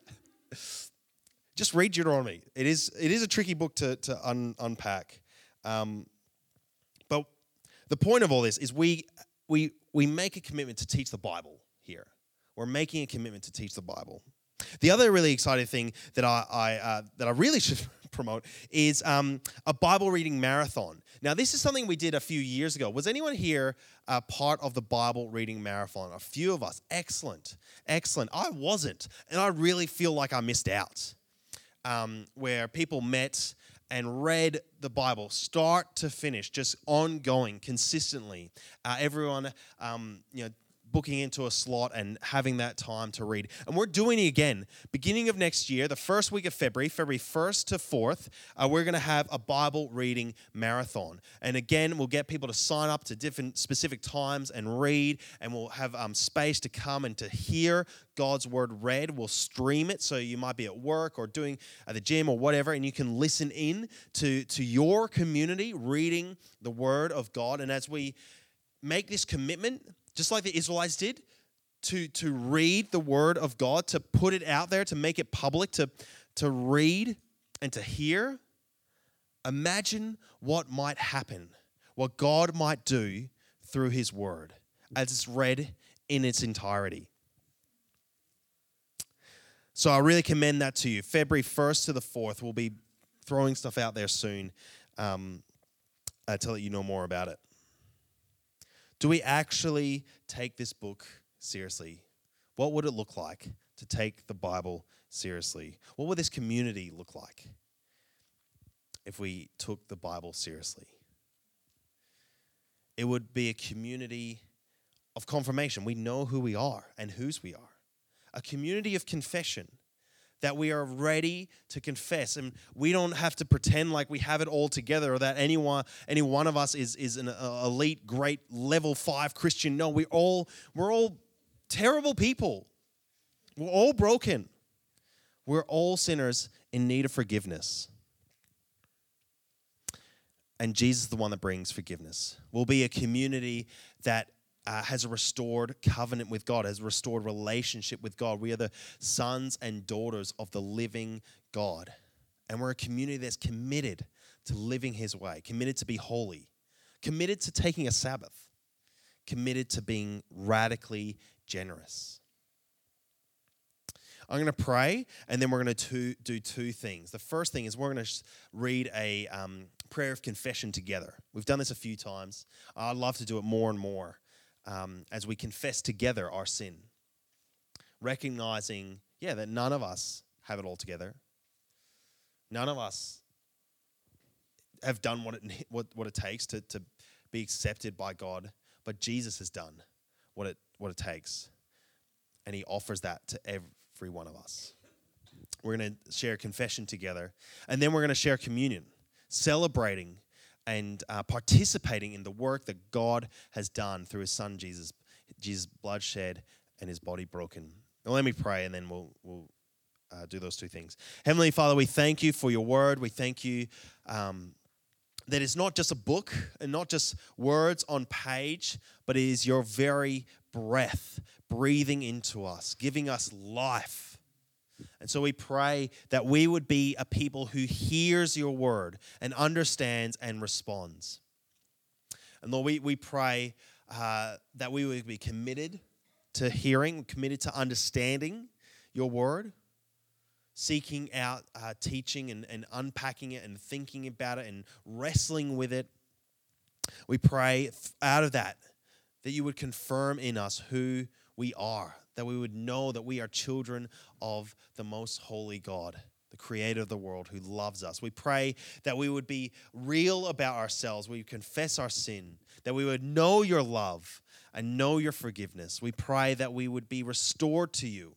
[1.56, 2.42] just read Deuteronomy.
[2.54, 5.22] It is it is a tricky book to, to un, unpack.
[5.68, 6.06] Um,
[7.10, 7.26] but
[7.90, 9.06] the point of all this is we
[9.48, 12.08] we we make a commitment to teach the Bible here.
[12.56, 14.24] We're making a commitment to teach the Bible.
[14.80, 17.80] The other really exciting thing that I, I uh, that I really should
[18.12, 21.02] promote is um, a Bible reading marathon.
[21.22, 22.90] Now, this is something we did a few years ago.
[22.90, 23.76] Was anyone here
[24.08, 26.12] uh, part of the Bible reading marathon?
[26.14, 26.82] A few of us.
[26.90, 28.30] Excellent, excellent.
[28.34, 31.14] I wasn't, and I really feel like I missed out.
[31.86, 33.54] Um, where people met
[33.90, 38.52] and read the Bible, start to finish, just ongoing, consistently.
[38.84, 40.50] Uh, everyone, um, you know,
[40.98, 43.48] booking into a slot and having that time to read.
[43.68, 44.66] And we're doing it again.
[44.92, 48.84] Beginning of next year, the first week of February, February 1st to 4th, uh, we're
[48.84, 51.22] going to have a Bible reading marathon.
[51.40, 55.54] And again, we'll get people to sign up to different specific times and read, and
[55.54, 57.86] we'll have um, space to come and to hear
[58.16, 59.12] God's word read.
[59.16, 62.40] We'll stream it, so you might be at work or doing at the gym or
[62.40, 67.62] whatever, and you can listen in to, to your community reading the word of God.
[67.62, 68.16] And as we
[68.82, 69.84] make this commitment,
[70.18, 71.22] just like the Israelites did,
[71.84, 75.32] to, to read the word of God, to put it out there, to make it
[75.32, 75.90] public, to,
[76.36, 77.16] to read
[77.62, 78.40] and to hear.
[79.46, 81.50] Imagine what might happen,
[81.96, 83.30] what God might do
[83.64, 84.54] through his word
[84.96, 85.74] as it's read
[86.10, 87.08] in its entirety.
[89.74, 91.04] So I really commend that to you.
[91.04, 92.72] February 1st to the 4th, we'll be
[93.26, 94.52] throwing stuff out there soon
[94.98, 95.44] um,
[96.28, 97.38] uh, to let you know more about it.
[99.00, 101.06] Do we actually take this book
[101.40, 102.02] seriously?
[102.56, 105.78] What would it look like to take the Bible seriously?
[105.96, 107.46] What would this community look like
[109.06, 110.88] if we took the Bible seriously?
[112.98, 114.40] It would be a community
[115.16, 115.86] of confirmation.
[115.86, 117.70] We know who we are and whose we are,
[118.34, 119.68] a community of confession
[120.42, 122.38] that we are ready to confess.
[122.38, 125.84] And we don't have to pretend like we have it all together or that anyone
[126.08, 129.78] any one of us is is an elite great level 5 christian.
[129.78, 131.18] No we all we're all
[131.70, 132.68] terrible people.
[133.58, 134.50] We're all broken.
[135.46, 137.88] We're all sinners in need of forgiveness.
[140.60, 142.38] And Jesus is the one that brings forgiveness.
[142.52, 143.68] We'll be a community
[144.04, 144.30] that
[144.68, 148.42] uh, has a restored covenant with God, has a restored relationship with God.
[148.42, 151.22] We are the sons and daughters of the living
[151.54, 151.90] God.
[152.50, 154.06] And we're a community that's committed
[154.46, 156.50] to living His way, committed to be holy,
[157.02, 158.50] committed to taking a Sabbath,
[159.26, 162.20] committed to being radically generous.
[164.30, 167.12] I'm going to pray, and then we're going to do two things.
[167.12, 171.14] The first thing is we're going to read a um, prayer of confession together.
[171.34, 172.46] We've done this a few times.
[172.76, 174.20] I'd love to do it more and more
[174.68, 176.76] um, as we confess together our sin,
[178.02, 181.16] recognizing, yeah, that none of us have it all together.
[182.52, 183.22] None of us
[184.84, 186.82] have done what it, what, what it takes to, to
[187.32, 188.52] be accepted by God,
[188.86, 189.82] but Jesus has done
[190.36, 191.50] what it, what it takes.
[192.46, 194.74] And he offers that to every one of us.
[195.64, 197.34] We're going to share confession together,
[197.68, 198.86] and then we're going to share communion,
[199.28, 200.18] celebrating
[200.68, 204.94] and uh, participating in the work that God has done through His Son Jesus,
[205.40, 206.44] Jesus' blood shed
[206.80, 207.72] and His body broken.
[208.06, 209.50] Now, let me pray, and then we'll we'll
[210.12, 210.98] uh, do those two things.
[211.26, 213.00] Heavenly Father, we thank you for your word.
[213.00, 213.68] We thank you
[214.06, 214.54] um,
[215.28, 219.46] that it's not just a book and not just words on page, but it is
[219.46, 224.17] your very breath breathing into us, giving us life.
[225.00, 229.34] And so we pray that we would be a people who hears your word and
[229.34, 231.20] understands and responds.
[232.42, 233.56] And Lord, we, we pray
[233.90, 235.80] uh, that we would be committed
[236.34, 238.50] to hearing, committed to understanding
[238.94, 239.54] your word
[240.60, 245.72] seeking out uh, teaching and, and unpacking it and thinking about it and wrestling with
[245.72, 245.88] it.
[247.08, 247.70] We pray
[248.02, 248.58] out of that
[249.24, 251.06] that you would confirm in us who
[251.38, 253.88] we are, that we would know that we are children
[254.22, 255.96] of the most holy God,
[256.32, 258.02] the creator of the world who loves us.
[258.02, 262.84] We pray that we would be real about ourselves, we confess our sin, that we
[262.84, 264.22] would know your love
[264.54, 265.82] and know your forgiveness.
[265.82, 268.16] We pray that we would be restored to you,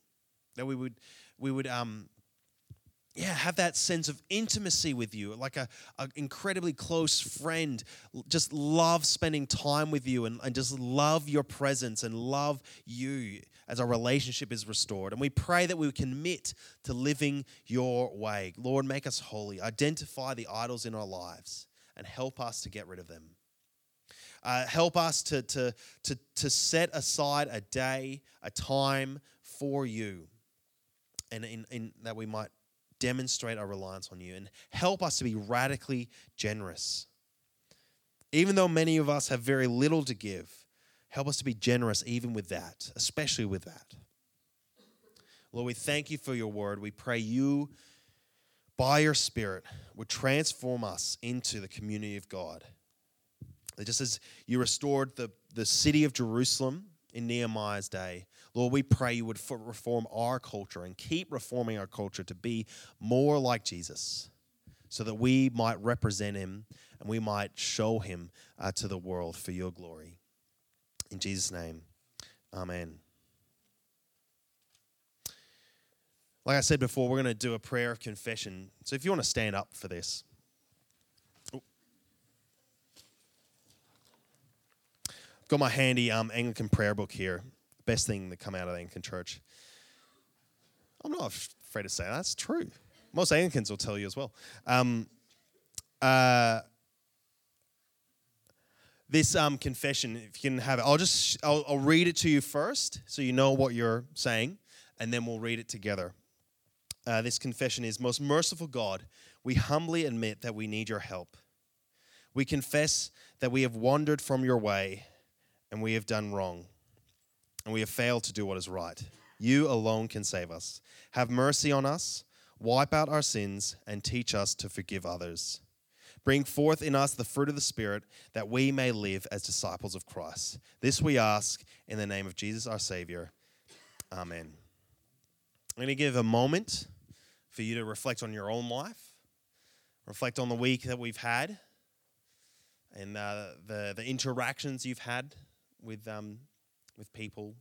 [0.56, 0.94] that we would
[1.38, 2.08] we would um,
[3.14, 7.82] yeah, have that sense of intimacy with you, like a, an incredibly close friend.
[8.28, 13.40] Just love spending time with you and, and just love your presence and love you
[13.66, 15.12] as our relationship is restored.
[15.12, 16.54] And we pray that we commit
[16.84, 18.52] to living your way.
[18.56, 19.60] Lord, make us holy.
[19.60, 23.30] Identify the idols in our lives and help us to get rid of them.
[24.42, 30.28] Uh, help us to, to, to, to set aside a day, a time for you,
[31.30, 32.48] and in, in, that we might
[33.00, 37.06] demonstrate our reliance on you and help us to be radically generous.
[38.30, 40.52] Even though many of us have very little to give,
[41.08, 43.94] help us to be generous even with that, especially with that.
[45.52, 46.80] Lord, we thank you for your word.
[46.80, 47.70] We pray you,
[48.76, 49.64] by your Spirit,
[49.96, 52.62] would transform us into the community of God.
[53.84, 59.14] Just as you restored the, the city of Jerusalem in Nehemiah's day, Lord, we pray
[59.14, 62.66] you would reform our culture and keep reforming our culture to be
[62.98, 64.30] more like Jesus
[64.88, 66.64] so that we might represent him
[66.98, 70.18] and we might show him uh, to the world for your glory.
[71.10, 71.82] In Jesus' name,
[72.52, 72.98] amen.
[76.44, 78.70] Like I said before, we're going to do a prayer of confession.
[78.84, 80.24] So if you want to stand up for this.
[85.48, 87.42] Got my handy um, Anglican prayer book here
[87.90, 89.40] best thing that come out of Anglican Church.
[91.04, 92.12] I'm not afraid to say that.
[92.12, 92.70] that's true.
[93.12, 94.32] Most Anglicans will tell you as well.
[94.64, 95.08] Um,
[96.00, 96.60] uh,
[99.08, 102.30] this um, confession, if you can have it, I'll just I'll, I'll read it to
[102.30, 104.58] you first, so you know what you're saying,
[105.00, 106.12] and then we'll read it together.
[107.08, 109.04] Uh, this confession is Most merciful God,
[109.42, 111.36] we humbly admit that we need your help.
[112.34, 113.10] We confess
[113.40, 115.06] that we have wandered from your way
[115.72, 116.66] and we have done wrong
[117.64, 119.02] and we have failed to do what is right.
[119.38, 120.80] You alone can save us.
[121.12, 122.24] Have mercy on us,
[122.58, 125.60] wipe out our sins, and teach us to forgive others.
[126.24, 128.04] Bring forth in us the fruit of the Spirit,
[128.34, 130.58] that we may live as disciples of Christ.
[130.80, 133.32] This we ask in the name of Jesus our Savior.
[134.12, 134.52] Amen.
[135.70, 136.86] I'm going to give a moment
[137.48, 139.14] for you to reflect on your own life,
[140.06, 141.58] reflect on the week that we've had,
[142.94, 145.34] and uh, the, the interactions you've had
[145.80, 146.40] with um,
[147.00, 147.56] with people.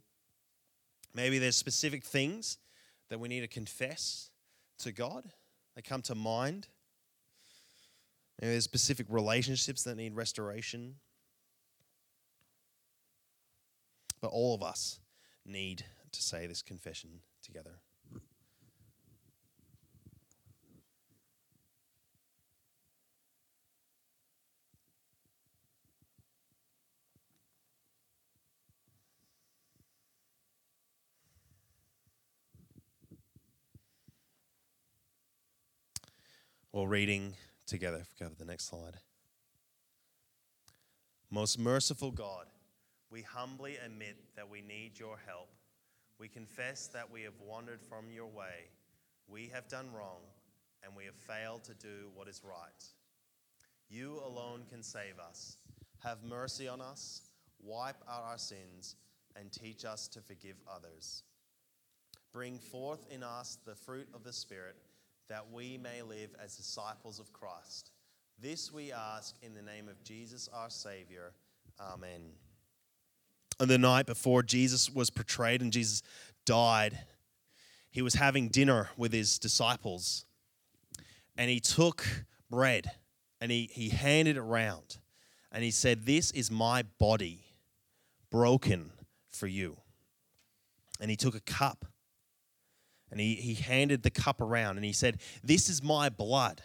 [1.16, 2.60] Maybe there's specific things
[3.10, 4.30] that we need to confess
[4.80, 5.24] to God.
[5.76, 6.68] They come to mind.
[8.40, 10.96] Maybe there's specific relationships that need restoration.
[14.22, 15.00] But all of us
[15.46, 17.80] need to say this confession together.
[36.72, 37.34] Or reading
[37.66, 38.04] together.
[38.20, 38.96] Go to the next slide.
[41.32, 42.46] Most merciful God,
[43.12, 45.50] we humbly admit that we need your help.
[46.20, 48.70] We confess that we have wandered from your way.
[49.28, 50.22] We have done wrong,
[50.84, 52.84] and we have failed to do what is right.
[53.90, 55.58] You alone can save us.
[56.00, 57.22] Have mercy on us,
[57.62, 58.96] wipe out our sins,
[59.36, 61.24] and teach us to forgive others.
[62.32, 64.76] Bring forth in us the fruit of the Spirit
[65.30, 67.92] that we may live as disciples of Christ.
[68.42, 71.34] This we ask in the name of Jesus our Savior.
[71.80, 72.32] Amen.
[73.60, 76.02] On the night before Jesus was portrayed and Jesus
[76.46, 76.98] died,
[77.92, 80.26] he was having dinner with his disciples
[81.38, 82.06] and he took
[82.50, 82.92] bread
[83.40, 84.98] and he, he handed it around
[85.52, 87.46] and he said, This is my body
[88.32, 88.92] broken
[89.32, 89.78] for you.
[91.00, 91.86] And he took a cup
[93.12, 96.62] and he, he handed the cup around and he said, This is my blood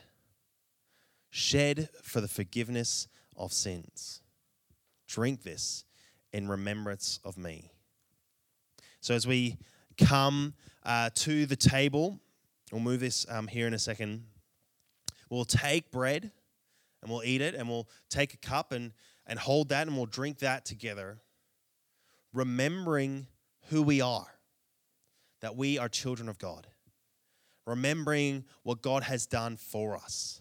[1.30, 4.22] shed for the forgiveness of sins.
[5.08, 5.84] Drink this
[6.32, 7.70] in remembrance of me.
[9.00, 9.58] So as we
[9.98, 12.20] come uh, to the table,
[12.72, 14.24] we'll move this um, here in a second.
[15.28, 16.30] We'll take bread
[17.02, 18.92] and we'll eat it and we'll take a cup and,
[19.26, 21.18] and hold that and we'll drink that together,
[22.32, 23.26] remembering
[23.68, 24.33] who we are,
[25.44, 26.68] that we are children of God,
[27.66, 30.40] remembering what God has done for us,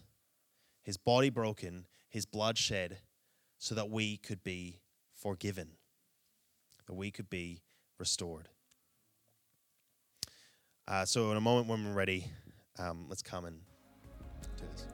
[0.82, 3.00] his body broken, his blood shed,
[3.58, 4.80] so that we could be
[5.14, 5.72] forgiven,
[6.86, 7.60] that we could be
[7.98, 8.48] restored.
[10.88, 12.24] Uh, so, in a moment when we're ready,
[12.78, 13.60] um, let's come and
[14.56, 14.93] do this.